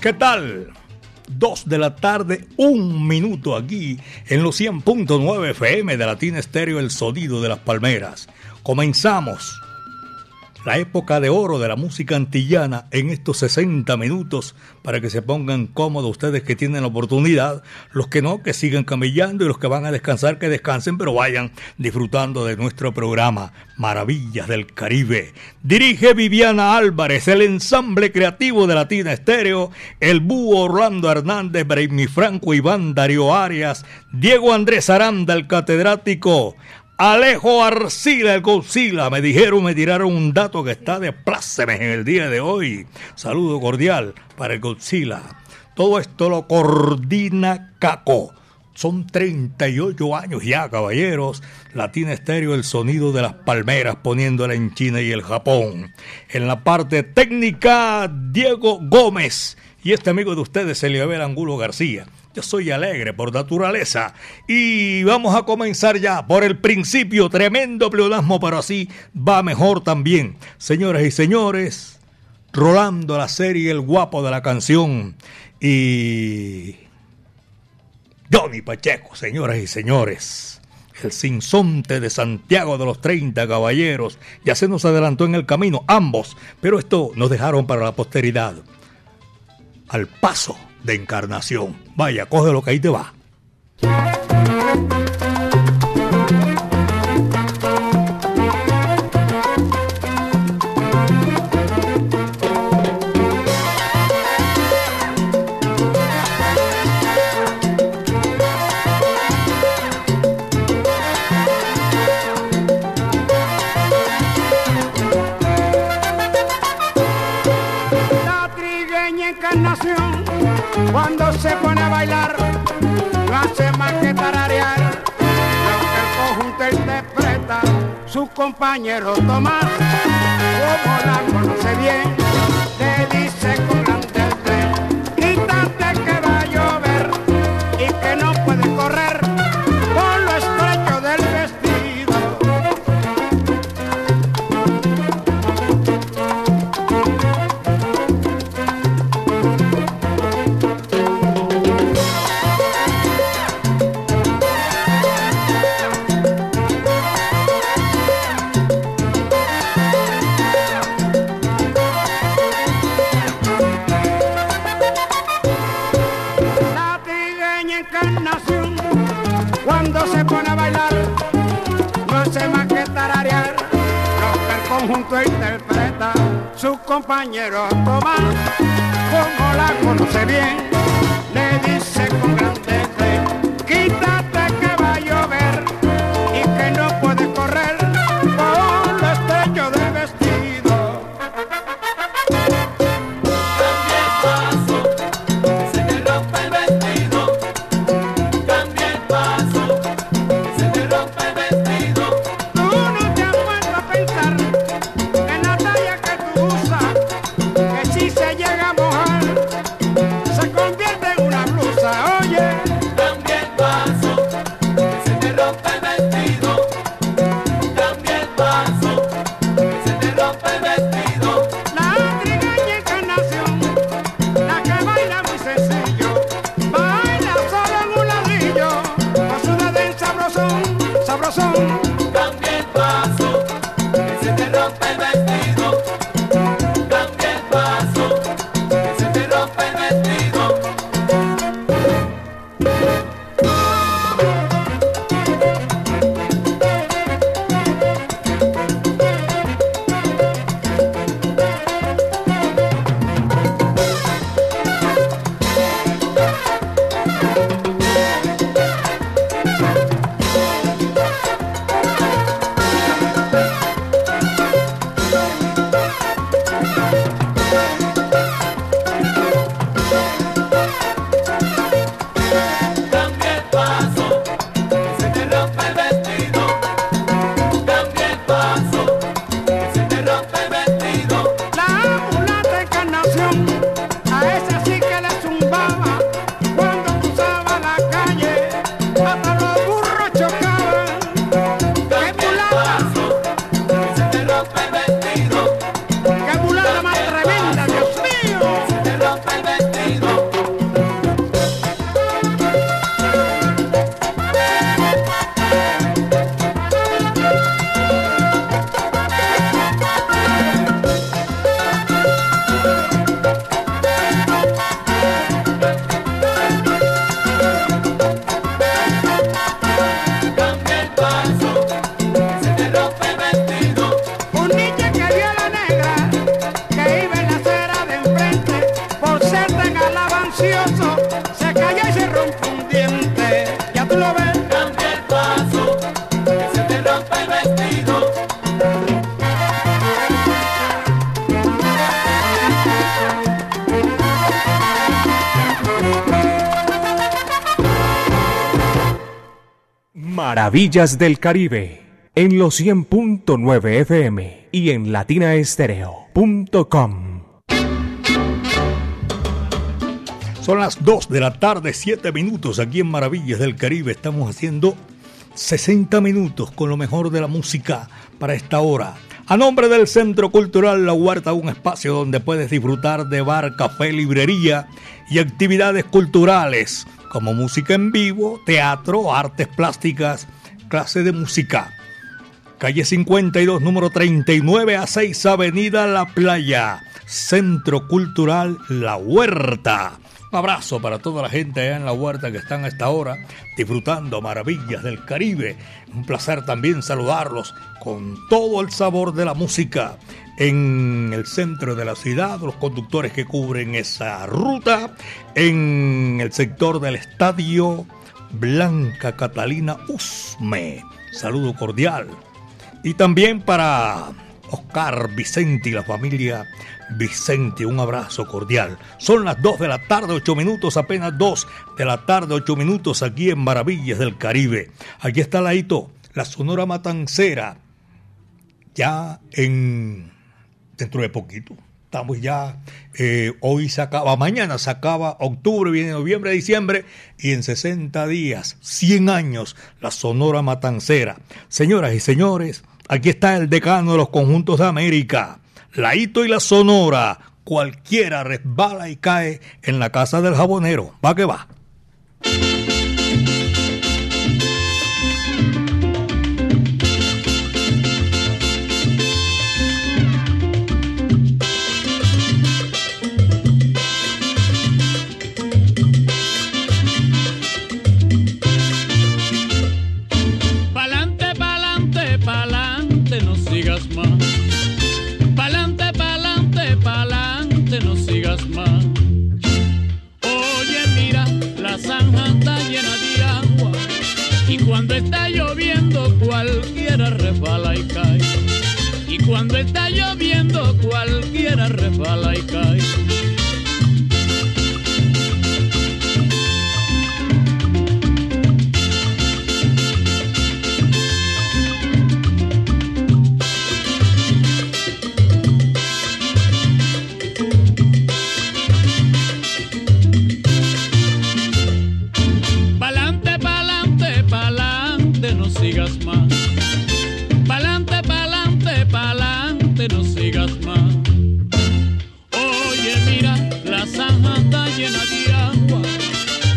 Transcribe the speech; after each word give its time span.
¿Qué 0.00 0.12
tal? 0.12 0.68
Dos 1.28 1.68
de 1.68 1.76
la 1.76 1.96
tarde, 1.96 2.46
un 2.56 3.08
minuto 3.08 3.56
aquí 3.56 3.98
en 4.28 4.44
los 4.44 4.60
100.9 4.60 5.50
FM 5.50 5.96
de 5.96 6.06
Latina 6.06 6.38
Estéreo, 6.38 6.78
el 6.78 6.90
sonido 6.90 7.42
de 7.42 7.48
las 7.48 7.58
palmeras. 7.58 8.28
Comenzamos 8.62 9.60
la 10.64 10.78
época 10.78 11.20
de 11.20 11.28
oro 11.28 11.58
de 11.58 11.68
la 11.68 11.76
música 11.76 12.16
antillana 12.16 12.86
en 12.90 13.10
estos 13.10 13.38
60 13.38 13.96
minutos 13.96 14.54
para 14.82 15.00
que 15.00 15.10
se 15.10 15.22
pongan 15.22 15.66
cómodos 15.66 16.10
ustedes 16.10 16.42
que 16.42 16.56
tienen 16.56 16.82
la 16.82 16.88
oportunidad, 16.88 17.62
los 17.92 18.08
que 18.08 18.22
no, 18.22 18.42
que 18.42 18.52
sigan 18.52 18.84
camellando 18.84 19.44
y 19.44 19.48
los 19.48 19.58
que 19.58 19.66
van 19.66 19.84
a 19.84 19.92
descansar, 19.92 20.38
que 20.38 20.48
descansen, 20.48 20.98
pero 20.98 21.14
vayan 21.14 21.52
disfrutando 21.78 22.44
de 22.44 22.56
nuestro 22.56 22.92
programa 22.92 23.52
Maravillas 23.76 24.46
del 24.46 24.66
Caribe. 24.66 25.32
Dirige 25.62 26.14
Viviana 26.14 26.76
Álvarez, 26.76 27.26
el 27.28 27.42
ensamble 27.42 28.12
creativo 28.12 28.66
de 28.66 28.74
Latina 28.74 29.12
Estéreo, 29.12 29.70
el 30.00 30.20
búho 30.20 30.64
Orlando 30.64 31.10
Hernández, 31.10 31.66
Braimi 31.66 32.06
Franco, 32.06 32.54
Iván 32.54 32.94
Darío 32.94 33.34
Arias, 33.34 33.84
Diego 34.12 34.52
Andrés 34.52 34.90
Aranda, 34.90 35.34
el 35.34 35.46
catedrático, 35.46 36.56
Alejo 36.98 37.64
Arcila, 37.64 38.34
el 38.34 38.42
Godzilla. 38.42 39.10
Me 39.10 39.20
dijeron, 39.20 39.64
me 39.64 39.74
tiraron 39.74 40.12
un 40.14 40.32
dato 40.32 40.62
que 40.62 40.72
está 40.72 41.00
de 41.00 41.12
plácemes 41.12 41.80
en 41.80 41.88
el 41.88 42.04
día 42.04 42.28
de 42.28 42.40
hoy. 42.40 42.86
Saludo 43.14 43.60
cordial 43.60 44.14
para 44.36 44.54
el 44.54 44.60
Godzilla. 44.60 45.22
Todo 45.74 45.98
esto 45.98 46.28
lo 46.28 46.46
coordina 46.46 47.72
Caco. 47.78 48.34
Son 48.74 49.06
38 49.06 50.16
años 50.16 50.44
ya, 50.44 50.68
caballeros. 50.70 51.42
Latina 51.74 52.12
Estéreo, 52.12 52.54
el 52.54 52.64
sonido 52.64 53.12
de 53.12 53.22
las 53.22 53.34
palmeras, 53.34 53.96
poniéndola 53.96 54.54
en 54.54 54.74
China 54.74 55.00
y 55.00 55.10
el 55.10 55.22
Japón. 55.22 55.92
En 56.30 56.46
la 56.46 56.62
parte 56.62 57.02
técnica, 57.02 58.10
Diego 58.30 58.78
Gómez. 58.82 59.56
Y 59.82 59.92
este 59.92 60.10
amigo 60.10 60.34
de 60.34 60.42
ustedes, 60.42 60.82
Eliabel 60.82 61.22
Angulo 61.22 61.56
García. 61.56 62.06
Yo 62.34 62.42
soy 62.42 62.70
alegre 62.70 63.12
por 63.12 63.32
naturaleza. 63.32 64.14
Y 64.48 65.02
vamos 65.04 65.34
a 65.34 65.42
comenzar 65.42 65.98
ya 65.98 66.26
por 66.26 66.44
el 66.44 66.58
principio. 66.58 67.28
Tremendo 67.28 67.90
pleonasmo, 67.90 68.40
pero 68.40 68.58
así 68.58 68.88
va 69.16 69.42
mejor 69.42 69.82
también. 69.82 70.36
Señoras 70.56 71.02
y 71.02 71.10
señores, 71.10 72.00
Rolando 72.54 73.16
la 73.16 73.28
serie 73.28 73.70
El 73.70 73.80
guapo 73.80 74.22
de 74.22 74.30
la 74.30 74.42
canción. 74.42 75.16
Y. 75.60 76.76
Johnny 78.32 78.62
Pacheco, 78.62 79.14
señoras 79.14 79.58
y 79.58 79.66
señores. 79.66 80.60
El 81.02 81.12
sinsonte 81.12 82.00
de 82.00 82.08
Santiago 82.08 82.78
de 82.78 82.84
los 82.84 83.00
30 83.00 83.46
caballeros. 83.48 84.18
Ya 84.44 84.54
se 84.54 84.68
nos 84.68 84.84
adelantó 84.84 85.24
en 85.24 85.34
el 85.34 85.46
camino, 85.46 85.84
ambos. 85.86 86.36
Pero 86.60 86.78
esto 86.78 87.10
nos 87.14 87.30
dejaron 87.30 87.66
para 87.66 87.84
la 87.84 87.92
posteridad. 87.92 88.54
Al 89.88 90.06
paso 90.06 90.56
de 90.84 90.94
encarnación. 90.94 91.76
Vaya, 91.96 92.26
coge 92.26 92.52
lo 92.52 92.62
que 92.62 92.70
ahí 92.70 92.80
te 92.80 92.88
va. 92.88 93.12
Su 128.22 128.28
compañero 128.34 129.14
Tomás, 129.14 129.64
como 130.84 130.96
la 131.06 131.18
conoce 131.32 131.74
bien, 131.76 132.16
le 132.78 133.18
dice 133.18 133.56
con 133.66 133.82
grandeza, 133.82 133.91
su 176.62 176.78
compañero 176.86 177.66
Tomás, 177.70 178.20
como 179.10 179.52
la 179.54 179.74
conoce 179.82 180.24
bien, 180.24 180.70
le 181.34 181.58
dice 181.58 182.06
con 182.20 182.36
grandeza, 182.36 182.61
Maravillas 350.52 350.98
del 350.98 351.18
Caribe, 351.18 351.80
en 352.14 352.38
los 352.38 352.60
100.9 352.60 353.80
FM 353.80 354.48
y 354.52 354.68
en 354.68 354.92
latinaestereo.com. 354.92 357.22
Son 360.42 360.58
las 360.58 360.84
2 360.84 361.08
de 361.08 361.20
la 361.20 361.40
tarde, 361.40 361.72
7 361.72 362.12
minutos 362.12 362.58
aquí 362.58 362.80
en 362.80 362.88
Maravillas 362.88 363.38
del 363.38 363.56
Caribe. 363.56 363.92
Estamos 363.92 364.28
haciendo 364.28 364.76
60 365.32 366.02
minutos 366.02 366.50
con 366.50 366.68
lo 366.68 366.76
mejor 366.76 367.08
de 367.08 367.22
la 367.22 367.28
música 367.28 367.88
para 368.18 368.34
esta 368.34 368.60
hora. 368.60 368.96
A 369.28 369.38
nombre 369.38 369.68
del 369.68 369.86
Centro 369.86 370.30
Cultural 370.30 370.84
La 370.84 370.92
Huerta, 370.92 371.32
un 371.32 371.48
espacio 371.48 371.94
donde 371.94 372.20
puedes 372.20 372.50
disfrutar 372.50 373.06
de 373.06 373.22
bar, 373.22 373.56
café, 373.56 373.90
librería 373.90 374.68
y 375.08 375.18
actividades 375.18 375.84
culturales 375.84 376.86
como 377.10 377.32
música 377.32 377.72
en 377.72 377.90
vivo, 377.90 378.38
teatro, 378.44 379.14
artes 379.14 379.48
plásticas, 379.48 380.28
clase 380.72 381.02
de 381.02 381.12
música. 381.12 381.74
Calle 382.56 382.86
52, 382.86 383.60
número 383.60 383.90
39 383.90 384.76
a 384.78 384.86
6, 384.86 385.26
Avenida 385.26 385.86
La 385.86 386.06
Playa, 386.06 386.82
Centro 387.04 387.86
Cultural 387.86 388.56
La 388.70 388.96
Huerta. 388.96 389.98
Un 390.30 390.38
abrazo 390.38 390.80
para 390.80 390.98
toda 390.98 391.20
la 391.20 391.28
gente 391.28 391.60
allá 391.60 391.76
en 391.76 391.84
la 391.84 391.92
huerta 391.92 392.32
que 392.32 392.38
están 392.38 392.64
a 392.64 392.68
esta 392.68 392.88
hora 392.88 393.18
disfrutando 393.54 394.22
maravillas 394.22 394.82
del 394.82 395.04
Caribe. 395.04 395.58
Un 395.92 396.06
placer 396.06 396.46
también 396.46 396.82
saludarlos 396.82 397.54
con 397.78 398.16
todo 398.30 398.62
el 398.62 398.70
sabor 398.70 399.12
de 399.12 399.26
la 399.26 399.34
música 399.34 399.98
en 400.38 401.10
el 401.12 401.26
centro 401.26 401.74
de 401.74 401.84
la 401.84 401.96
ciudad, 401.96 402.40
los 402.40 402.54
conductores 402.54 403.12
que 403.12 403.26
cubren 403.26 403.74
esa 403.74 404.24
ruta, 404.24 404.94
en 405.34 406.16
el 406.22 406.32
sector 406.32 406.80
del 406.80 406.96
estadio 406.96 407.84
Blanca 408.32 409.16
Catalina 409.16 409.78
Usme. 409.88 410.84
Saludo 411.12 411.54
cordial. 411.54 412.08
Y 412.82 412.94
también 412.94 413.40
para 413.40 414.12
Oscar 414.50 415.14
Vicente 415.14 415.70
y 415.70 415.72
la 415.72 415.82
familia 415.82 416.46
Vicente, 416.96 417.64
un 417.64 417.80
abrazo 417.80 418.26
cordial. 418.26 418.78
Son 418.98 419.24
las 419.24 419.40
2 419.40 419.60
de 419.60 419.68
la 419.68 419.86
tarde, 419.86 420.12
8 420.12 420.34
minutos, 420.34 420.76
apenas 420.76 421.16
2 421.16 421.46
de 421.78 421.84
la 421.84 422.04
tarde, 422.04 422.34
8 422.34 422.56
minutos 422.56 423.02
aquí 423.02 423.30
en 423.30 423.38
Maravillas 423.38 423.98
del 423.98 424.18
Caribe. 424.18 424.70
Aquí 425.00 425.20
está 425.20 425.40
la 425.40 425.54
hito, 425.54 425.90
la 426.14 426.24
Sonora 426.24 426.66
Matancera, 426.66 427.58
ya 428.74 429.20
en 429.32 430.12
dentro 430.76 431.00
de 431.00 431.08
poquito. 431.08 431.56
Estamos 431.92 432.22
ya, 432.22 432.56
eh, 432.94 433.34
hoy 433.40 433.68
se 433.68 433.82
acaba, 433.82 434.16
mañana 434.16 434.56
se 434.56 434.70
acaba 434.70 435.18
octubre, 435.20 435.70
viene 435.70 435.90
noviembre, 435.90 436.30
diciembre, 436.30 436.86
y 437.18 437.32
en 437.32 437.42
60 437.42 438.06
días, 438.06 438.56
100 438.62 439.10
años, 439.10 439.56
la 439.78 439.90
Sonora 439.90 440.40
Matancera. 440.40 441.18
Señoras 441.48 441.92
y 441.92 442.00
señores, 442.00 442.64
aquí 442.88 443.10
está 443.10 443.36
el 443.36 443.50
decano 443.50 443.92
de 443.92 443.98
los 443.98 444.08
conjuntos 444.08 444.58
de 444.58 444.64
América, 444.64 445.40
la 445.74 445.94
Hito 445.94 446.24
y 446.24 446.28
la 446.28 446.40
Sonora. 446.40 447.18
Cualquiera 447.44 448.24
resbala 448.24 448.88
y 448.88 448.96
cae 448.96 449.42
en 449.60 449.78
la 449.78 449.92
casa 449.92 450.22
del 450.22 450.34
jabonero. 450.34 450.94
Va 451.04 451.14
que 451.14 451.26
va. 451.26 451.46
Cuando 489.32 489.56
está 489.56 489.88
lloviendo 489.88 490.76
cualquiera 490.82 491.68
resbala 491.68 492.36
y 492.36 492.42
cae. 492.42 493.21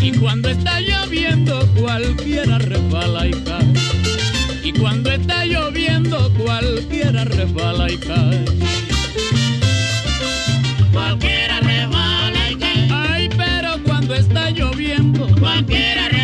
Y 0.05 0.11
cuando 0.19 0.49
está 0.49 0.79
lloviendo 0.81 1.67
cualquiera 1.81 2.59
resbala 2.59 3.25
y 3.25 3.31
cae. 3.31 3.73
Y 4.63 4.71
cuando 4.71 5.09
está 5.09 5.45
lloviendo 5.45 6.31
cualquiera 6.37 7.23
resbala 7.25 7.91
y 7.91 7.97
cae. 7.97 8.45
Cualquiera 10.93 11.59
resbala 11.59 12.51
y 12.51 12.55
cae. 12.55 12.89
Ay, 12.91 13.29
pero 13.35 13.81
cuando 13.83 14.13
está 14.13 14.51
lloviendo 14.51 15.27
cualquiera 15.39 16.03
resbala 16.03 16.14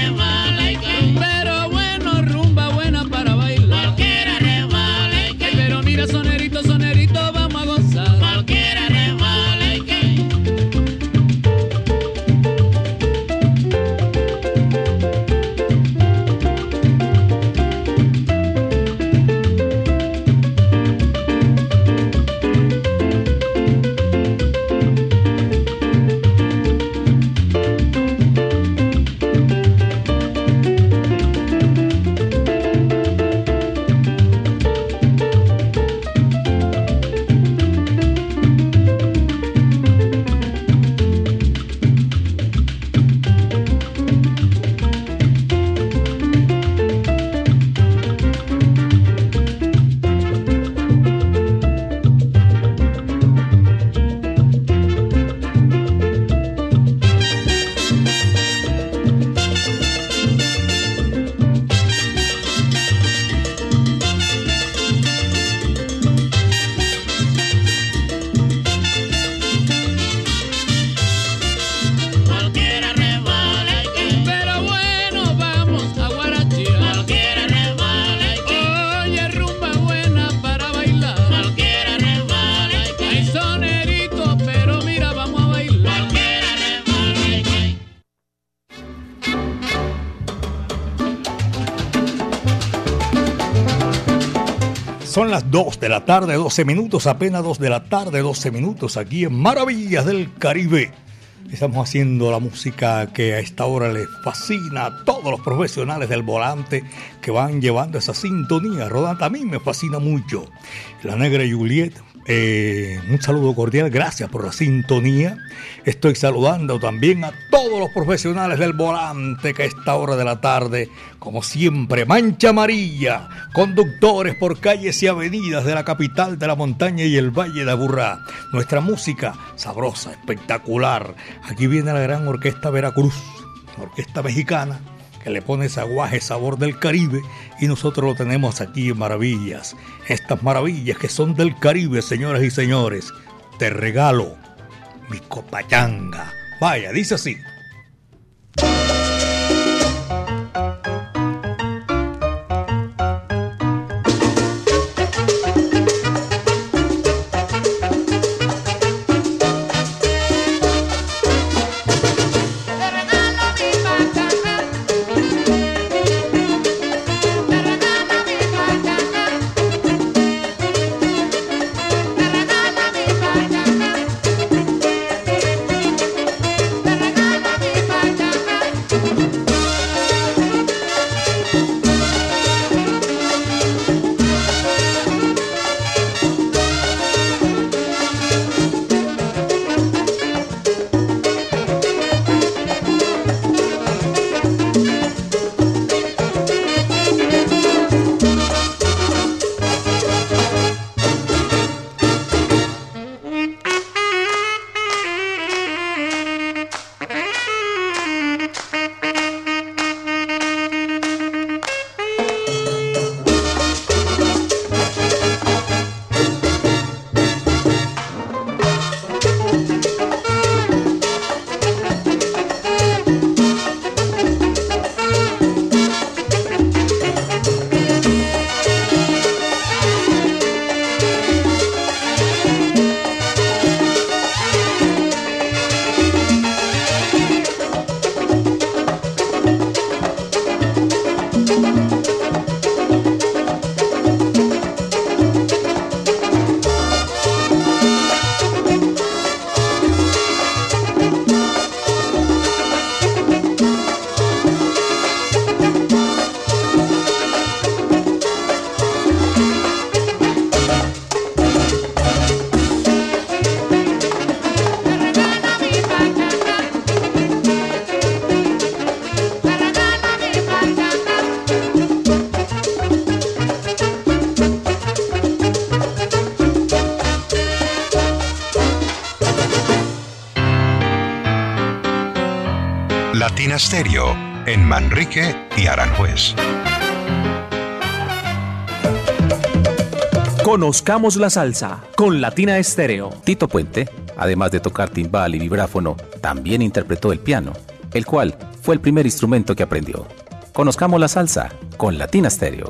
Las 95.31 95.49
2 95.49 95.79
de 95.79 95.87
la 95.87 96.03
tarde, 96.03 96.33
12 96.33 96.65
minutos, 96.65 97.07
apenas 97.07 97.41
2 97.41 97.57
de 97.57 97.69
la 97.69 97.85
tarde, 97.85 98.19
12 98.19 98.51
minutos 98.51 98.97
aquí 98.97 99.23
en 99.23 99.33
Maravillas 99.33 100.05
del 100.05 100.33
Caribe. 100.33 100.91
Estamos 101.49 101.87
haciendo 101.87 102.29
la 102.31 102.39
música 102.39 103.07
que 103.13 103.35
a 103.35 103.39
esta 103.39 103.65
hora 103.65 103.93
les 103.93 104.09
fascina 104.25 104.87
a 104.87 105.05
todos 105.05 105.31
los 105.31 105.39
profesionales 105.39 106.09
del 106.09 106.21
volante 106.21 106.83
que 107.21 107.31
van 107.31 107.61
llevando 107.61 107.97
esa 107.97 108.13
sintonía 108.13 108.89
rodante. 108.89 109.23
A 109.23 109.29
mí 109.29 109.45
me 109.45 109.61
fascina 109.61 109.99
mucho. 109.99 110.49
La 111.01 111.15
Negra 111.15 111.45
Juliet, 111.49 111.93
eh, 112.25 112.99
un 113.09 113.21
saludo 113.21 113.55
cordial, 113.55 113.89
gracias 113.89 114.29
por 114.29 114.45
la 114.45 114.51
sintonía. 114.51 115.37
Estoy 115.85 116.15
saludando 116.15 116.79
también 116.79 117.23
a 117.25 117.31
todos 117.49 117.79
los 117.79 117.89
profesionales 117.89 118.59
del 118.59 118.73
volante 118.73 119.53
que 119.53 119.63
a 119.63 119.65
esta 119.65 119.95
hora 119.95 120.15
de 120.15 120.23
la 120.23 120.39
tarde, 120.39 120.89
como 121.17 121.41
siempre, 121.41 122.05
mancha 122.05 122.49
amarilla, 122.49 123.27
conductores 123.53 124.35
por 124.35 124.59
calles 124.59 125.01
y 125.01 125.07
avenidas 125.07 125.65
de 125.65 125.73
la 125.73 125.83
capital 125.83 126.37
de 126.37 126.47
la 126.47 126.55
montaña 126.55 127.05
y 127.05 127.17
el 127.17 127.31
valle 127.31 127.65
de 127.65 127.71
Aburrá. 127.71 128.19
Nuestra 128.53 128.81
música 128.81 129.33
sabrosa, 129.55 130.11
espectacular. 130.11 131.15
Aquí 131.43 131.65
viene 131.67 131.93
la 131.93 132.01
gran 132.01 132.27
orquesta 132.27 132.69
Veracruz, 132.69 133.15
orquesta 133.79 134.21
mexicana 134.21 134.79
que 135.23 135.29
le 135.29 135.41
pone 135.41 135.65
ese 135.65 135.79
aguaje 135.79 136.19
sabor 136.21 136.57
del 136.57 136.79
Caribe 136.79 137.21
y 137.59 137.67
nosotros 137.67 138.05
lo 138.09 138.15
tenemos 138.15 138.61
aquí 138.61 138.89
en 138.89 138.97
Maravillas. 138.97 139.75
Estas 140.07 140.41
maravillas 140.43 140.97
que 140.97 141.09
son 141.09 141.35
del 141.35 141.57
Caribe, 141.57 142.01
señoras 142.01 142.43
y 142.43 142.51
señores. 142.51 143.13
Te 143.59 143.69
regalo 143.69 144.35
mi 145.09 145.19
copachanga. 145.19 146.33
Vaya, 146.59 146.91
dice 146.91 147.15
así. 147.15 147.37
En 284.45 284.63
Manrique 284.63 285.35
y 285.57 285.65
Aranjuez. 285.65 286.35
Conozcamos 290.43 291.15
la 291.15 291.31
salsa 291.31 291.83
con 291.95 292.21
Latina 292.21 292.59
Estéreo. 292.59 293.09
Tito 293.23 293.47
Puente, 293.47 293.89
además 294.17 294.51
de 294.51 294.59
tocar 294.59 294.89
timbal 294.89 295.33
y 295.33 295.39
vibráfono, 295.39 295.97
también 296.21 296.61
interpretó 296.61 297.11
el 297.11 297.21
piano, 297.21 297.53
el 297.91 298.05
cual 298.05 298.37
fue 298.61 298.75
el 298.75 298.81
primer 298.81 299.07
instrumento 299.07 299.55
que 299.55 299.63
aprendió. 299.63 300.05
Conozcamos 300.53 300.99
la 300.99 301.07
salsa 301.07 301.49
con 301.77 301.97
Latina 301.97 302.29
Stereo. 302.29 302.69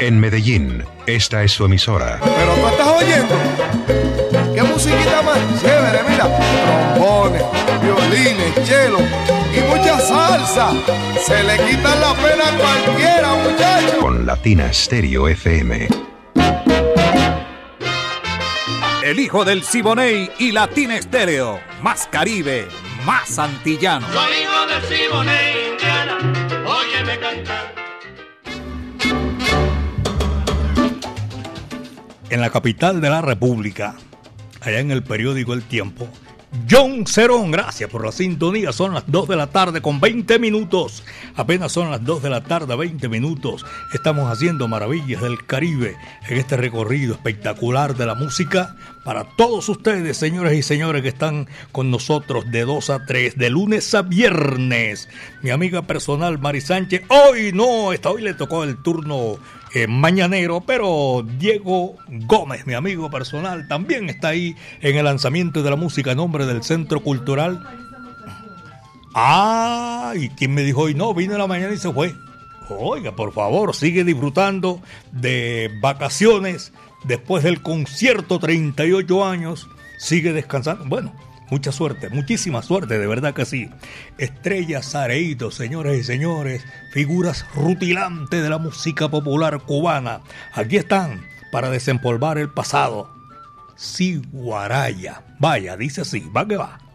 En 0.00 0.20
Medellín, 0.20 0.84
esta 1.06 1.42
es 1.42 1.52
su 1.52 1.64
emisora. 1.64 2.20
Pero 2.22 2.54
tú 2.54 2.68
estás 2.68 2.88
oyendo. 2.88 3.34
Qué 4.54 4.62
musiquita 4.62 5.22
más 5.22 5.38
chévere, 5.60 5.98
mira. 6.08 6.94
Trombones, 6.94 7.42
violines, 7.82 8.54
cello 8.64 8.98
y 9.52 9.60
mucha 9.68 9.98
salsa. 9.98 10.70
Se 11.20 11.42
le 11.42 11.56
quita 11.68 11.94
la 11.96 12.14
pena 12.14 12.48
a 12.48 12.56
cualquiera, 12.56 13.34
muchachos. 13.42 13.94
Con 14.00 14.24
Latina 14.24 14.72
Stereo 14.72 15.28
FM. 15.28 15.88
El 19.02 19.18
hijo 19.18 19.44
del 19.44 19.64
Siboney 19.64 20.30
y 20.38 20.52
Latina 20.52 20.96
Estéreo. 20.96 21.60
Más 21.82 22.06
Caribe, 22.06 22.68
más 23.04 23.38
antillano. 23.38 24.06
Soy 24.12 24.32
hijo 24.42 24.66
de 24.66 24.96
Siboney, 24.96 25.57
en 32.30 32.40
la 32.40 32.50
capital 32.50 33.00
de 33.00 33.10
la 33.10 33.20
República, 33.20 33.94
allá 34.60 34.80
en 34.80 34.90
el 34.90 35.02
periódico 35.02 35.54
El 35.54 35.62
Tiempo. 35.62 36.08
John 36.70 37.06
Cerón, 37.06 37.50
gracias 37.50 37.90
por 37.90 38.04
la 38.04 38.12
sintonía. 38.12 38.72
Son 38.72 38.94
las 38.94 39.04
2 39.06 39.28
de 39.28 39.36
la 39.36 39.48
tarde 39.48 39.82
con 39.82 40.00
20 40.00 40.38
minutos. 40.38 41.04
Apenas 41.36 41.72
son 41.72 41.90
las 41.90 42.02
2 42.04 42.22
de 42.22 42.30
la 42.30 42.42
tarde, 42.42 42.74
20 42.74 43.08
minutos. 43.08 43.66
Estamos 43.92 44.30
haciendo 44.32 44.66
maravillas 44.66 45.20
del 45.20 45.44
Caribe 45.44 45.96
en 46.26 46.38
este 46.38 46.56
recorrido 46.56 47.14
espectacular 47.14 47.96
de 47.96 48.06
la 48.06 48.14
música 48.14 48.76
para 49.08 49.24
todos 49.24 49.70
ustedes, 49.70 50.18
señores 50.18 50.52
y 50.52 50.62
señores 50.62 51.00
que 51.00 51.08
están 51.08 51.48
con 51.72 51.90
nosotros 51.90 52.50
de 52.50 52.66
2 52.66 52.90
a 52.90 53.06
3, 53.06 53.38
de 53.38 53.48
lunes 53.48 53.94
a 53.94 54.02
viernes. 54.02 55.08
Mi 55.40 55.48
amiga 55.48 55.80
personal 55.80 56.38
Mari 56.38 56.60
Sánchez, 56.60 57.04
hoy 57.08 57.52
no, 57.54 57.94
esta 57.94 58.10
hoy 58.10 58.20
le 58.20 58.34
tocó 58.34 58.64
el 58.64 58.76
turno 58.82 59.38
eh, 59.72 59.86
mañanero, 59.86 60.60
pero 60.60 61.24
Diego 61.38 61.96
Gómez, 62.06 62.66
mi 62.66 62.74
amigo 62.74 63.10
personal, 63.10 63.66
también 63.66 64.10
está 64.10 64.28
ahí 64.28 64.54
en 64.82 64.98
el 64.98 65.06
lanzamiento 65.06 65.62
de 65.62 65.70
la 65.70 65.76
música 65.76 66.10
a 66.12 66.14
nombre 66.14 66.44
del 66.44 66.62
Centro 66.62 67.00
Cultural. 67.00 67.66
Ah, 69.14 70.12
y 70.16 70.28
quien 70.28 70.52
me 70.52 70.60
dijo 70.60 70.82
hoy 70.82 70.92
no, 70.92 71.14
vino 71.14 71.32
en 71.32 71.38
la 71.38 71.46
mañana 71.46 71.72
y 71.72 71.78
se 71.78 71.90
fue. 71.90 72.14
Oiga, 72.68 73.16
por 73.16 73.32
favor, 73.32 73.74
sigue 73.74 74.04
disfrutando 74.04 74.82
de 75.12 75.70
vacaciones 75.80 76.74
después 77.04 77.44
del 77.44 77.62
concierto 77.62 78.38
38 78.38 79.24
años, 79.24 79.68
sigue 79.98 80.32
descansando. 80.32 80.84
Bueno, 80.86 81.14
mucha 81.50 81.72
suerte, 81.72 82.08
muchísima 82.10 82.62
suerte, 82.62 82.98
de 82.98 83.06
verdad 83.06 83.34
que 83.34 83.44
sí. 83.44 83.68
Estrellas 84.18 84.94
Areíto, 84.94 85.50
señores 85.50 85.98
y 86.00 86.04
señores, 86.04 86.64
figuras 86.92 87.46
rutilantes 87.54 88.42
de 88.42 88.50
la 88.50 88.58
música 88.58 89.08
popular 89.08 89.60
cubana. 89.60 90.20
Aquí 90.52 90.76
están 90.76 91.22
para 91.50 91.70
desempolvar 91.70 92.38
el 92.38 92.50
pasado. 92.50 93.10
Siguaraya. 93.76 95.22
Vaya, 95.38 95.76
dice 95.76 96.00
así, 96.00 96.28
va 96.36 96.46
que 96.46 96.56
va. 96.56 96.87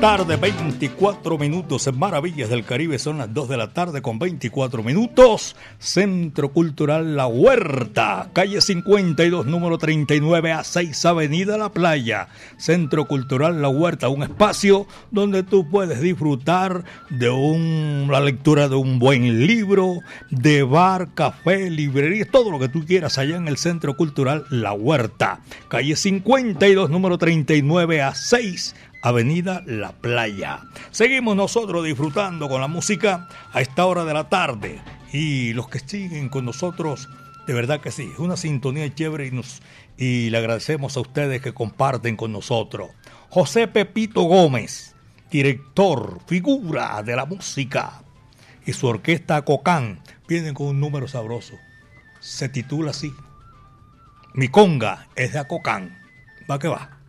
Tarde, 0.00 0.36
24 0.36 1.36
minutos. 1.36 1.86
En 1.86 1.98
Maravillas 1.98 2.48
del 2.48 2.64
Caribe 2.64 2.98
son 2.98 3.18
las 3.18 3.34
2 3.34 3.50
de 3.50 3.56
la 3.58 3.74
tarde 3.74 4.00
con 4.00 4.18
24 4.18 4.82
minutos. 4.82 5.56
Centro 5.78 6.52
Cultural 6.52 7.16
La 7.16 7.26
Huerta, 7.26 8.30
calle 8.32 8.62
52, 8.62 9.44
número 9.44 9.76
39 9.76 10.52
a 10.52 10.64
6, 10.64 11.04
Avenida 11.04 11.58
La 11.58 11.70
Playa. 11.70 12.28
Centro 12.56 13.06
Cultural 13.06 13.60
La 13.60 13.68
Huerta, 13.68 14.08
un 14.08 14.22
espacio 14.22 14.86
donde 15.10 15.42
tú 15.42 15.68
puedes 15.68 16.00
disfrutar 16.00 16.82
de 17.10 17.28
un, 17.28 18.08
la 18.10 18.20
lectura 18.20 18.70
de 18.70 18.76
un 18.76 18.98
buen 18.98 19.46
libro, 19.46 19.98
de 20.30 20.62
bar, 20.62 21.08
café, 21.14 21.68
librería, 21.68 22.24
todo 22.24 22.50
lo 22.50 22.58
que 22.58 22.70
tú 22.70 22.86
quieras 22.86 23.18
allá 23.18 23.36
en 23.36 23.48
el 23.48 23.58
Centro 23.58 23.94
Cultural 23.96 24.46
La 24.48 24.72
Huerta. 24.72 25.40
Calle 25.68 25.94
52, 25.94 26.88
número 26.88 27.18
39 27.18 28.00
a 28.00 28.14
6, 28.14 28.74
Avenida 29.02 29.62
La 29.66 29.92
Playa. 29.92 30.60
Seguimos 30.90 31.36
nosotros 31.36 31.84
disfrutando 31.84 32.48
con 32.48 32.60
la 32.60 32.68
música 32.68 33.28
a 33.52 33.60
esta 33.60 33.86
hora 33.86 34.04
de 34.04 34.14
la 34.14 34.28
tarde. 34.28 34.80
Y 35.12 35.52
los 35.54 35.68
que 35.68 35.78
siguen 35.78 36.28
con 36.28 36.44
nosotros, 36.44 37.08
de 37.46 37.54
verdad 37.54 37.80
que 37.80 37.90
sí, 37.90 38.10
es 38.12 38.18
una 38.18 38.36
sintonía 38.36 38.94
chévere 38.94 39.26
y, 39.26 39.30
nos, 39.30 39.62
y 39.96 40.30
le 40.30 40.38
agradecemos 40.38 40.96
a 40.96 41.00
ustedes 41.00 41.40
que 41.40 41.54
comparten 41.54 42.16
con 42.16 42.32
nosotros. 42.32 42.90
José 43.30 43.68
Pepito 43.68 44.22
Gómez, 44.22 44.94
director, 45.30 46.20
figura 46.26 47.02
de 47.02 47.16
la 47.16 47.24
música, 47.24 48.02
y 48.66 48.72
su 48.72 48.86
orquesta 48.86 49.42
Cocán 49.42 50.00
vienen 50.28 50.54
con 50.54 50.66
un 50.66 50.80
número 50.80 51.08
sabroso. 51.08 51.54
Se 52.20 52.48
titula 52.48 52.90
así. 52.90 53.12
Mi 54.34 54.48
conga 54.48 55.08
es 55.16 55.32
de 55.32 55.38
Acocán. 55.38 55.98
Va 56.48 56.58
que 56.58 56.68
va. 56.68 56.99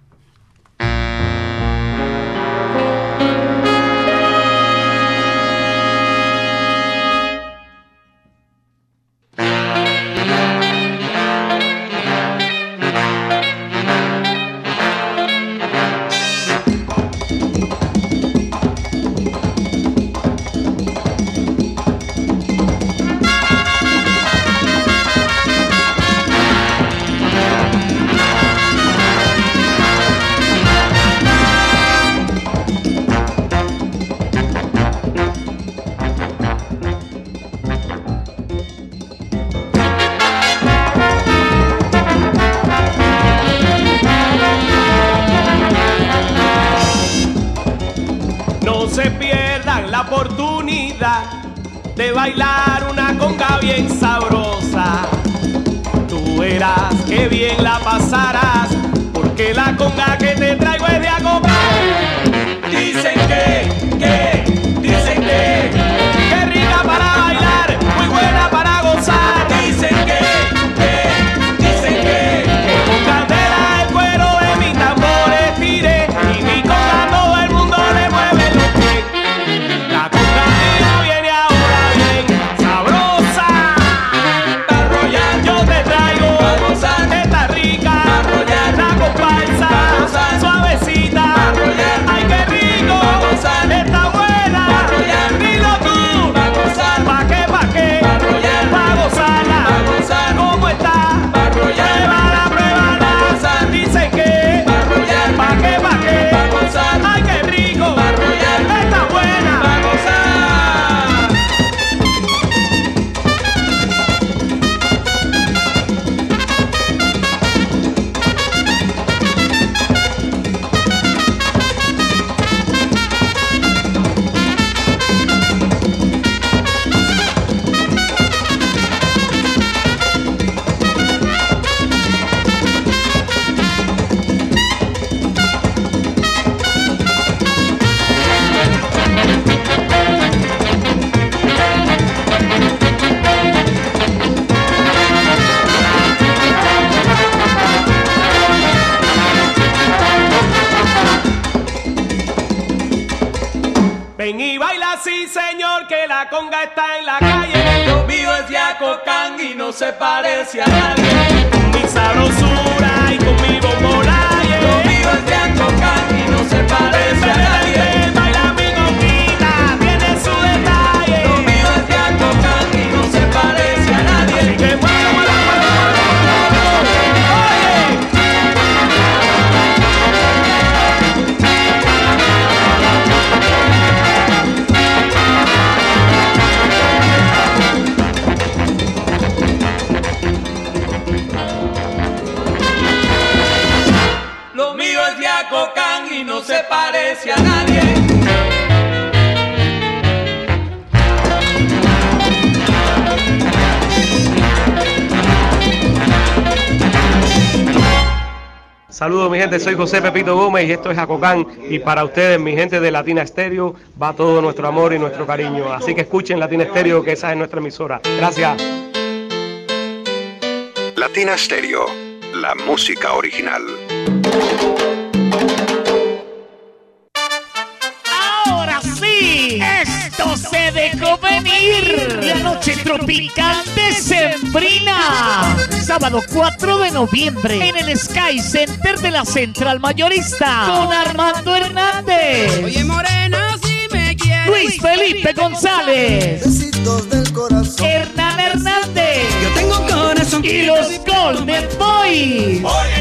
Y 196.11 196.23
no 196.23 196.41
se 196.41 196.63
parece 196.69 197.31
a 197.31 197.37
nadie. 197.37 197.81
Saludos 208.89 209.31
mi 209.31 209.39
gente, 209.39 209.59
soy 209.59 209.73
José 209.73 209.99
Pepito 210.01 210.35
Gómez 210.35 210.67
y 210.67 210.73
esto 210.73 210.91
es 210.91 210.97
Acocán 210.97 211.47
y 211.67 211.79
para 211.79 212.03
ustedes, 212.03 212.39
mi 212.39 212.53
gente 212.53 212.79
de 212.79 212.91
Latina 212.91 213.23
Estéreo, 213.23 213.75
va 214.01 214.13
todo 214.13 214.41
nuestro 214.41 214.67
amor 214.67 214.93
y 214.93 214.99
nuestro 214.99 215.25
cariño. 215.25 215.73
Así 215.73 215.95
que 215.95 216.01
escuchen 216.01 216.39
Latina 216.39 216.65
Estéreo, 216.65 217.03
que 217.03 217.13
esa 217.13 217.31
es 217.31 217.37
nuestra 217.37 217.59
emisora. 217.59 217.99
Gracias. 218.17 218.61
Latina 220.95 221.35
Stereo, 221.35 221.87
la 222.35 222.53
música 222.53 223.13
original. 223.13 223.63
Venir. 231.01 232.19
La 232.21 232.35
noche 232.35 232.75
tropical 232.83 233.55
de 233.75 233.91
Sembrina. 233.93 235.55
Sábado 235.83 236.21
4 236.31 236.77
de 236.77 236.91
noviembre 236.91 237.69
en 237.69 237.75
el 237.77 237.97
Sky 237.97 238.39
Center 238.39 238.99
de 238.99 239.09
la 239.09 239.25
Central 239.25 239.79
Mayorista 239.79 240.65
con 240.67 240.93
Armando 240.93 241.55
Hernández. 241.55 242.63
Oye, 242.63 242.83
morena, 242.83 243.57
si 243.63 243.87
me 243.91 244.15
quieres. 244.15 244.47
Luis 244.47 244.79
Felipe 244.79 245.33
González. 245.33 246.45
Besitos 246.45 247.09
del 247.09 247.33
corazón. 247.33 247.85
Hernán 247.85 248.39
Hernández. 248.39 249.23
Yo 249.41 249.49
tengo 249.55 249.87
corazón. 249.87 250.45
Y 250.45 250.61
los 250.63 250.87
Golden 251.03 251.67
Boys. 251.79 252.63
Oye, 252.63 253.00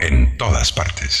En 0.00 0.36
todas 0.38 0.72
partes. 0.72 1.20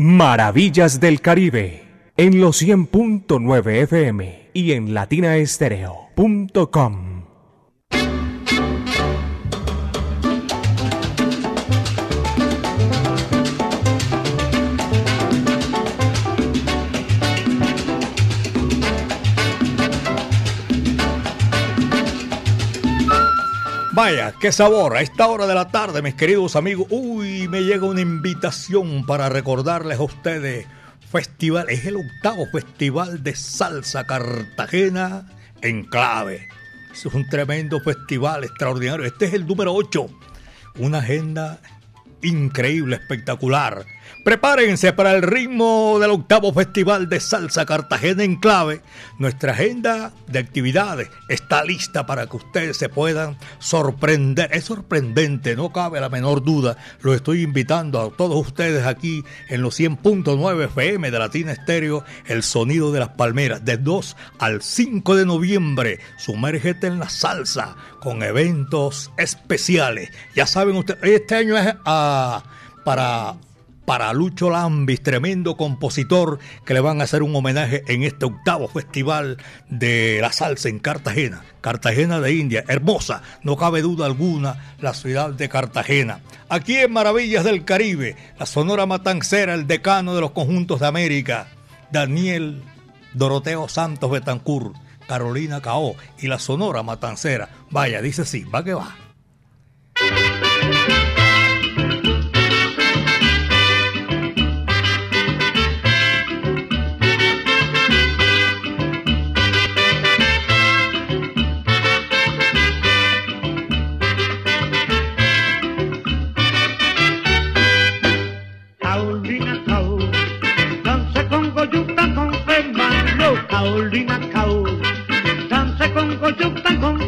Maravillas 0.00 0.98
del 0.98 1.20
Caribe 1.20 1.84
en 2.16 2.40
los 2.40 2.62
100.9 2.62 3.82
FM 3.82 4.48
y 4.54 4.72
en 4.72 4.94
latinaestereo.com. 4.94 7.09
Vaya, 24.02 24.32
qué 24.40 24.50
sabor. 24.50 24.96
A 24.96 25.02
esta 25.02 25.26
hora 25.26 25.46
de 25.46 25.54
la 25.54 25.68
tarde, 25.68 26.00
mis 26.00 26.14
queridos 26.14 26.56
amigos, 26.56 26.86
uy, 26.88 27.48
me 27.48 27.60
llega 27.60 27.84
una 27.84 28.00
invitación 28.00 29.04
para 29.04 29.28
recordarles 29.28 29.98
a 29.98 30.02
ustedes. 30.02 30.66
Festival, 31.12 31.68
es 31.68 31.84
el 31.84 31.96
octavo 31.96 32.46
festival 32.46 33.22
de 33.22 33.34
salsa 33.34 34.06
Cartagena 34.06 35.26
en 35.60 35.84
clave. 35.84 36.48
Es 36.90 37.04
un 37.04 37.28
tremendo 37.28 37.78
festival 37.80 38.44
extraordinario. 38.44 39.04
Este 39.04 39.26
es 39.26 39.34
el 39.34 39.46
número 39.46 39.74
8. 39.74 40.06
Una 40.78 41.00
agenda 41.00 41.60
increíble, 42.22 42.96
espectacular. 42.96 43.84
Prepárense 44.24 44.92
para 44.92 45.12
el 45.12 45.22
ritmo 45.22 45.98
del 45.98 46.10
octavo 46.10 46.52
Festival 46.52 47.08
de 47.08 47.20
Salsa 47.20 47.64
Cartagena 47.64 48.22
en 48.22 48.36
clave. 48.36 48.82
Nuestra 49.18 49.52
agenda 49.52 50.12
de 50.26 50.38
actividades 50.38 51.08
está 51.28 51.64
lista 51.64 52.04
para 52.04 52.26
que 52.26 52.36
ustedes 52.36 52.76
se 52.76 52.90
puedan 52.90 53.38
sorprender. 53.58 54.50
Es 54.52 54.64
sorprendente, 54.64 55.56
no 55.56 55.72
cabe 55.72 56.00
la 56.00 56.10
menor 56.10 56.44
duda. 56.44 56.76
Lo 57.00 57.14
estoy 57.14 57.42
invitando 57.42 58.00
a 58.00 58.10
todos 58.10 58.46
ustedes 58.46 58.86
aquí 58.86 59.24
en 59.48 59.62
los 59.62 59.80
100.9 59.80 60.64
FM 60.66 61.10
de 61.10 61.18
Latina 61.18 61.52
Estéreo, 61.52 62.04
el 62.26 62.42
sonido 62.42 62.92
de 62.92 63.00
las 63.00 63.10
palmeras, 63.10 63.64
de 63.64 63.78
2 63.78 64.16
al 64.38 64.60
5 64.60 65.16
de 65.16 65.24
noviembre. 65.26 65.98
Sumérgete 66.18 66.88
en 66.88 66.98
la 66.98 67.08
salsa 67.08 67.74
con 68.00 68.22
eventos 68.22 69.10
especiales. 69.16 70.10
Ya 70.34 70.46
saben 70.46 70.76
ustedes, 70.76 71.00
este 71.02 71.36
año 71.36 71.56
es 71.56 71.74
ah, 71.86 72.42
para 72.84 73.34
para 73.90 74.12
Lucho 74.12 74.50
Lambis, 74.50 75.02
tremendo 75.02 75.56
compositor, 75.56 76.38
que 76.64 76.74
le 76.74 76.80
van 76.80 77.00
a 77.00 77.04
hacer 77.04 77.24
un 77.24 77.34
homenaje 77.34 77.82
en 77.88 78.04
este 78.04 78.24
octavo 78.24 78.68
festival 78.68 79.38
de 79.68 80.20
la 80.20 80.30
salsa 80.30 80.68
en 80.68 80.78
Cartagena. 80.78 81.42
Cartagena 81.60 82.20
de 82.20 82.32
India, 82.34 82.62
hermosa, 82.68 83.22
no 83.42 83.56
cabe 83.56 83.82
duda 83.82 84.06
alguna, 84.06 84.76
la 84.78 84.94
ciudad 84.94 85.30
de 85.30 85.48
Cartagena. 85.48 86.20
Aquí 86.48 86.76
en 86.76 86.92
Maravillas 86.92 87.42
del 87.42 87.64
Caribe, 87.64 88.14
la 88.38 88.46
Sonora 88.46 88.86
Matancera, 88.86 89.54
el 89.54 89.66
decano 89.66 90.14
de 90.14 90.20
los 90.20 90.30
conjuntos 90.30 90.78
de 90.78 90.86
América, 90.86 91.48
Daniel 91.90 92.62
Doroteo 93.14 93.68
Santos 93.68 94.08
Betancur, 94.08 94.72
Carolina 95.08 95.60
Cao 95.60 95.96
y 96.20 96.28
la 96.28 96.38
Sonora 96.38 96.84
Matancera. 96.84 97.48
Vaya, 97.70 98.00
dice 98.00 98.24
sí, 98.24 98.44
va 98.44 98.62
que 98.62 98.74
va. 98.74 99.09
Hoje 126.30 126.46
o 126.46 126.62
pagode 126.62 126.99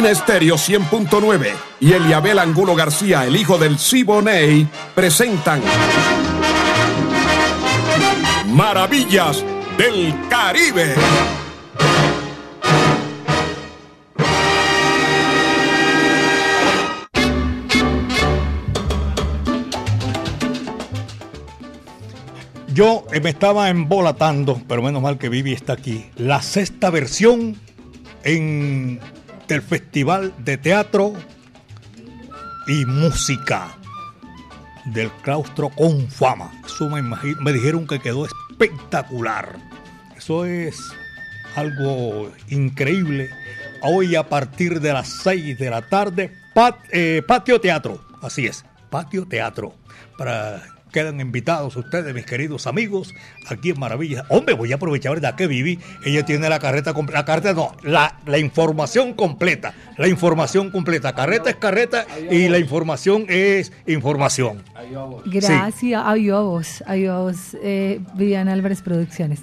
Latina 0.00 0.18
Estéreo 0.18 0.54
100.9 0.54 1.52
y 1.78 1.92
Eliabel 1.92 2.38
Angulo 2.38 2.74
García, 2.74 3.26
el 3.26 3.36
hijo 3.36 3.58
del 3.58 3.78
Siboney, 3.78 4.66
presentan 4.94 5.60
Maravillas 8.46 9.44
del 9.76 10.14
Caribe. 10.30 10.94
Yo 22.72 23.04
eh, 23.12 23.20
me 23.20 23.28
estaba 23.28 23.68
embolatando, 23.68 24.62
pero 24.66 24.80
menos 24.80 25.02
mal 25.02 25.18
que 25.18 25.28
Vivi 25.28 25.52
está 25.52 25.74
aquí. 25.74 26.06
La 26.16 26.40
sexta 26.40 26.88
versión 26.88 27.58
en, 28.24 28.98
del 29.50 29.62
Festival 29.62 30.32
de 30.38 30.56
Teatro 30.58 31.12
y 32.68 32.86
Música 32.86 33.76
del 34.84 35.10
Claustro 35.22 35.70
con 35.70 36.08
Fama. 36.08 36.52
Eso 36.64 36.88
me, 36.88 37.02
me 37.02 37.52
dijeron 37.52 37.84
que 37.84 37.98
quedó 37.98 38.26
espectacular. 38.26 39.56
Eso 40.16 40.44
es 40.44 40.78
algo 41.56 42.30
increíble. 42.48 43.28
Hoy 43.82 44.14
a 44.14 44.28
partir 44.28 44.80
de 44.80 44.92
las 44.92 45.08
6 45.24 45.58
de 45.58 45.68
la 45.68 45.82
tarde, 45.82 46.32
eh, 46.92 47.20
patio 47.26 47.60
teatro. 47.60 48.00
Así 48.22 48.46
es, 48.46 48.64
patio 48.88 49.26
teatro. 49.26 49.74
Para 50.16 50.62
quedan 50.90 51.20
invitados 51.20 51.76
ustedes, 51.76 52.14
mis 52.14 52.26
queridos 52.26 52.66
amigos, 52.66 53.14
aquí 53.48 53.70
en 53.70 53.80
Maravilla. 53.80 54.24
Hombre, 54.28 54.54
voy 54.54 54.72
a 54.72 54.76
aprovechar, 54.76 55.12
¿verdad? 55.12 55.34
Que 55.34 55.46
Vivi, 55.46 55.78
ella 56.04 56.24
tiene 56.24 56.48
la 56.48 56.58
carreta 56.58 56.94
completa. 56.94 57.20
La 57.20 57.24
carreta 57.24 57.52
no, 57.54 57.74
la, 57.82 58.18
la 58.26 58.38
información 58.38 59.14
completa. 59.14 59.74
La 59.96 60.08
información 60.08 60.70
completa. 60.70 61.14
Carreta 61.14 61.50
es 61.50 61.56
carreta 61.56 62.06
y 62.30 62.48
la 62.48 62.58
información 62.58 63.26
es 63.28 63.72
información. 63.86 64.62
Gracias, 65.26 66.02
adiós, 66.04 66.82
adiós, 66.86 67.56
eh, 67.62 68.00
Viviana 68.14 68.52
Álvarez 68.52 68.82
Producciones. 68.82 69.40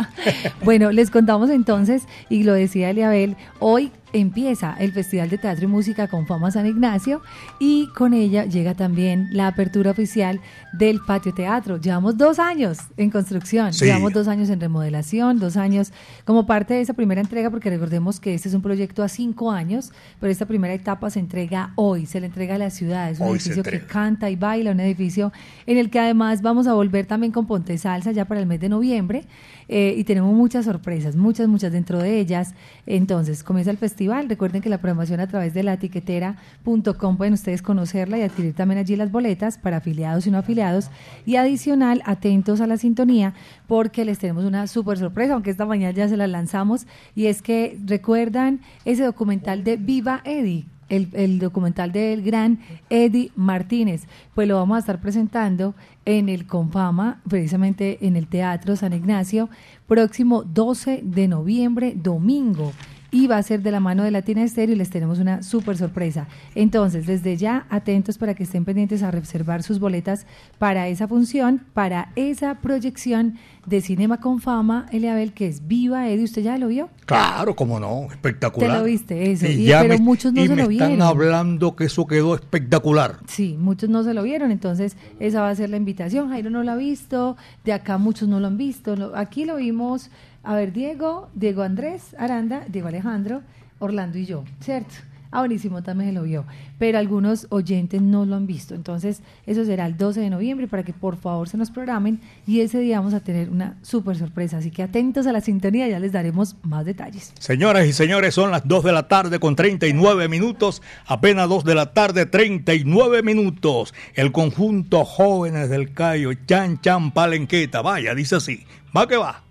bueno, 0.64 0.92
les 0.92 1.10
contamos 1.10 1.50
entonces, 1.50 2.04
y 2.28 2.44
lo 2.44 2.54
decía 2.54 2.90
Eliabel, 2.90 3.36
hoy 3.58 3.92
empieza 4.12 4.74
el 4.78 4.92
Festival 4.92 5.28
de 5.30 5.38
Teatro 5.38 5.64
y 5.64 5.68
Música 5.68 6.08
con 6.08 6.26
Fama 6.26 6.50
San 6.50 6.66
Ignacio 6.66 7.20
y 7.58 7.88
con 7.88 8.14
ella 8.14 8.44
llega 8.44 8.74
también 8.74 9.28
la 9.32 9.48
apertura 9.48 9.90
oficial 9.90 10.40
del 10.72 11.00
Patio 11.06 11.32
Teatro. 11.34 11.76
Llevamos 11.78 12.16
dos 12.16 12.38
años 12.38 12.78
en 12.96 13.10
construcción, 13.10 13.72
Sí. 13.72 13.84
llevamos 13.86 14.12
dos 14.12 14.28
años 14.28 14.48
en 14.50 14.60
remodelación, 14.60 15.38
dos 15.38 15.56
años 15.56 15.92
como 16.24 16.46
parte 16.46 16.74
de 16.74 16.80
esa 16.80 16.94
primera 16.94 17.20
entrega, 17.20 17.50
porque 17.50 17.70
recordemos 17.70 18.20
que 18.20 18.34
este 18.34 18.48
es 18.48 18.54
un 18.54 18.62
proyecto 18.62 19.02
a 19.02 19.08
cinco 19.08 19.50
años, 19.50 19.92
pero 20.20 20.30
esta 20.32 20.46
primera 20.46 20.74
etapa 20.74 21.10
se 21.10 21.20
entrega 21.20 21.72
hoy, 21.76 22.06
se 22.06 22.20
le 22.20 22.26
entrega 22.26 22.54
a 22.54 22.58
la 22.58 22.70
ciudad, 22.70 23.10
es 23.10 23.20
un 23.20 23.26
Hoy 23.28 23.32
edificio 23.38 23.62
que 23.62 23.80
canta 23.80 24.30
y 24.30 24.36
baila, 24.36 24.70
un 24.72 24.80
edificio 24.80 25.32
en 25.66 25.78
el 25.78 25.90
que 25.90 25.98
además 26.00 26.42
vamos 26.42 26.66
a 26.66 26.74
volver 26.74 27.06
también 27.06 27.32
con 27.32 27.46
Ponte 27.46 27.76
Salsa 27.78 28.12
ya 28.12 28.24
para 28.24 28.40
el 28.40 28.46
mes 28.46 28.60
de 28.60 28.68
noviembre 28.68 29.24
eh, 29.68 29.94
y 29.96 30.04
tenemos 30.04 30.34
muchas 30.34 30.64
sorpresas, 30.64 31.16
muchas, 31.16 31.48
muchas 31.48 31.72
dentro 31.72 31.98
de 31.98 32.18
ellas. 32.18 32.54
Entonces, 32.86 33.44
comienza 33.44 33.70
el 33.70 33.76
festival, 33.76 34.28
recuerden 34.28 34.62
que 34.62 34.68
la 34.68 34.78
programación 34.78 35.20
a 35.20 35.26
través 35.26 35.54
de 35.54 35.62
la 35.62 35.74
etiquetera.com 35.74 37.16
pueden 37.16 37.34
ustedes 37.34 37.62
conocerla 37.62 38.18
y 38.18 38.22
adquirir 38.22 38.54
también 38.54 38.78
allí 38.78 38.96
las 38.96 39.12
boletas 39.12 39.58
para 39.58 39.78
afiliados 39.78 40.26
y 40.26 40.30
no 40.30 40.38
afiliados. 40.38 40.90
Y 41.26 41.36
adicional, 41.36 42.02
atentos 42.04 42.60
a 42.60 42.66
la 42.66 42.76
sintonía 42.76 43.34
porque 43.66 44.04
les 44.04 44.18
tenemos 44.18 44.44
una 44.44 44.66
súper 44.66 44.98
sorpresa, 44.98 45.34
aunque 45.34 45.50
esta 45.50 45.66
mañana 45.66 45.92
ya 45.92 46.08
se 46.08 46.16
la 46.16 46.26
lanzamos 46.26 46.86
y 47.14 47.26
es 47.26 47.42
que 47.42 47.78
recuerdan 47.84 48.60
ese 48.84 49.04
documental 49.04 49.64
de 49.64 49.76
Viva 49.76 50.22
Eddie 50.24 50.66
el, 50.88 51.08
el 51.12 51.38
documental 51.38 51.92
del 51.92 52.22
gran 52.22 52.60
Eddie 52.90 53.30
Martínez. 53.36 54.06
Pues 54.34 54.48
lo 54.48 54.56
vamos 54.56 54.76
a 54.76 54.80
estar 54.80 55.00
presentando 55.00 55.74
en 56.04 56.28
el 56.28 56.46
Confama, 56.46 57.20
precisamente 57.28 57.98
en 58.06 58.16
el 58.16 58.26
Teatro 58.26 58.76
San 58.76 58.92
Ignacio, 58.92 59.48
próximo 59.86 60.42
12 60.42 61.00
de 61.02 61.28
noviembre, 61.28 61.94
domingo. 61.96 62.72
Y 63.10 63.26
va 63.26 63.38
a 63.38 63.42
ser 63.42 63.62
de 63.62 63.70
la 63.70 63.80
mano 63.80 64.02
de 64.02 64.10
Latina 64.10 64.42
Estéreo 64.42 64.74
y 64.74 64.78
les 64.78 64.90
tenemos 64.90 65.18
una 65.18 65.42
súper 65.42 65.78
sorpresa. 65.78 66.26
Entonces, 66.54 67.06
desde 67.06 67.38
ya, 67.38 67.66
atentos 67.70 68.18
para 68.18 68.34
que 68.34 68.42
estén 68.42 68.66
pendientes 68.66 69.02
a 69.02 69.10
reservar 69.10 69.62
sus 69.62 69.78
boletas 69.80 70.26
para 70.58 70.88
esa 70.88 71.08
función, 71.08 71.62
para 71.72 72.12
esa 72.16 72.56
proyección 72.56 73.36
de 73.64 73.80
Cinema 73.80 74.20
con 74.20 74.40
Fama, 74.40 74.86
Eliabel, 74.92 75.32
que 75.32 75.46
es 75.46 75.66
Viva 75.66 76.08
Eddie. 76.08 76.24
¿Usted 76.24 76.42
ya 76.42 76.58
lo 76.58 76.68
vio? 76.68 76.90
Claro, 77.06 77.56
como 77.56 77.80
no, 77.80 78.08
espectacular. 78.10 78.70
Te 78.72 78.78
lo 78.78 78.84
viste, 78.84 79.30
eso. 79.32 79.46
Y 79.46 79.68
pero 79.68 79.88
me- 79.88 79.98
muchos 80.00 80.32
no 80.34 80.42
y 80.42 80.46
se 80.48 80.50
me 80.54 80.62
lo 80.64 80.70
están 80.70 80.88
vieron. 80.90 81.02
hablando 81.06 81.76
que 81.76 81.84
eso 81.84 82.06
quedó 82.06 82.34
espectacular. 82.34 83.20
Sí, 83.26 83.56
muchos 83.58 83.88
no 83.88 84.02
se 84.04 84.12
lo 84.12 84.22
vieron, 84.22 84.50
entonces 84.50 84.96
esa 85.18 85.40
va 85.40 85.48
a 85.50 85.54
ser 85.54 85.70
la 85.70 85.76
invitación. 85.78 86.28
Jairo 86.28 86.50
no 86.50 86.62
lo 86.62 86.72
ha 86.72 86.76
visto, 86.76 87.36
de 87.64 87.72
acá 87.72 87.96
muchos 87.96 88.28
no 88.28 88.38
lo 88.40 88.46
han 88.48 88.58
visto. 88.58 89.12
Aquí 89.14 89.44
lo 89.46 89.56
vimos, 89.56 90.10
a 90.42 90.54
ver, 90.54 90.72
Diego, 90.72 91.28
Diego 91.34 91.62
Andrés 91.62 92.14
Aranda, 92.18 92.64
Diego 92.68 92.88
Alejandro, 92.88 93.42
Orlando 93.78 94.18
y 94.18 94.26
yo, 94.26 94.44
¿cierto? 94.60 94.94
Ah, 95.30 95.40
buenísimo, 95.40 95.82
también 95.82 96.10
se 96.10 96.14
lo 96.14 96.22
vio. 96.22 96.44
Pero 96.78 96.98
algunos 96.98 97.46
oyentes 97.50 98.00
no 98.00 98.24
lo 98.24 98.36
han 98.36 98.46
visto. 98.46 98.74
Entonces, 98.74 99.20
eso 99.46 99.64
será 99.64 99.84
el 99.86 99.96
12 99.96 100.20
de 100.20 100.30
noviembre 100.30 100.68
para 100.68 100.82
que 100.82 100.92
por 100.92 101.16
favor 101.16 101.48
se 101.48 101.56
nos 101.56 101.70
programen 101.70 102.20
y 102.46 102.60
ese 102.60 102.78
día 102.80 102.98
vamos 102.98 103.14
a 103.14 103.20
tener 103.20 103.50
una 103.50 103.76
súper 103.82 104.16
sorpresa. 104.16 104.58
Así 104.58 104.70
que 104.70 104.82
atentos 104.82 105.26
a 105.26 105.32
la 105.32 105.40
sintonía, 105.40 105.86
ya 105.88 105.98
les 105.98 106.12
daremos 106.12 106.56
más 106.62 106.84
detalles. 106.84 107.32
Señoras 107.38 107.86
y 107.86 107.92
señores, 107.92 108.34
son 108.34 108.50
las 108.50 108.66
2 108.66 108.84
de 108.84 108.92
la 108.92 109.08
tarde 109.08 109.38
con 109.38 109.54
39 109.54 110.28
minutos, 110.28 110.82
apenas 111.06 111.48
2 111.48 111.64
de 111.64 111.74
la 111.74 111.92
tarde, 111.92 112.26
39 112.26 113.22
minutos. 113.22 113.92
El 114.14 114.32
conjunto 114.32 115.04
Jóvenes 115.04 115.68
del 115.68 115.92
Cayo, 115.92 116.30
Chan 116.46 116.80
Chan 116.80 117.12
Palenqueta, 117.12 117.82
vaya, 117.82 118.14
dice 118.14 118.36
así, 118.36 118.64
va 118.96 119.06
que 119.06 119.16
va. 119.16 119.42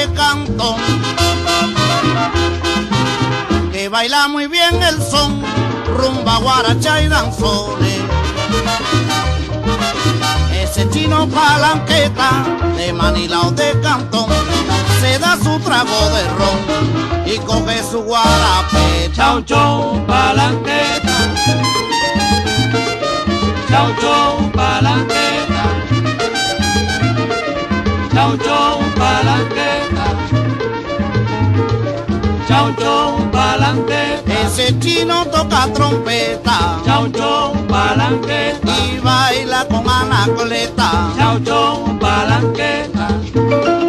De 0.00 0.12
cantón 0.14 0.76
que 3.70 3.88
baila 3.88 4.28
muy 4.28 4.46
bien 4.46 4.82
el 4.82 5.02
son, 5.02 5.42
rumba, 5.96 6.38
guaracha 6.38 7.02
y 7.02 7.08
danzones. 7.08 8.00
Ese 10.54 10.88
chino 10.90 11.28
palanqueta 11.28 12.30
de 12.76 12.92
Manila 12.92 13.40
o 13.40 13.50
de 13.50 13.78
Cantón 13.82 14.26
se 15.00 15.18
da 15.18 15.36
su 15.36 15.58
trago 15.60 16.00
de 16.14 16.24
ron 16.38 17.26
y 17.26 17.38
coge 17.38 17.82
su 17.82 18.02
guarape. 18.02 19.10
Chau, 19.14 19.42
chau, 19.42 20.06
palanqueta. 20.06 21.16
Chau, 23.68 23.88
chau, 24.00 24.49
Chau, 32.50 32.74
chau, 32.80 33.30
palanqueta. 33.30 34.32
Ese 34.42 34.76
chino 34.80 35.24
toca 35.26 35.68
trompeta. 35.72 36.82
Chau, 36.84 37.08
chau, 37.12 37.52
palanqueta. 37.68 38.72
Y 38.76 38.98
baila 38.98 39.64
con 39.68 39.88
anacoleta. 39.88 41.12
Chau, 41.16 41.38
chau, 41.44 41.98
palanqueta. 42.00 43.79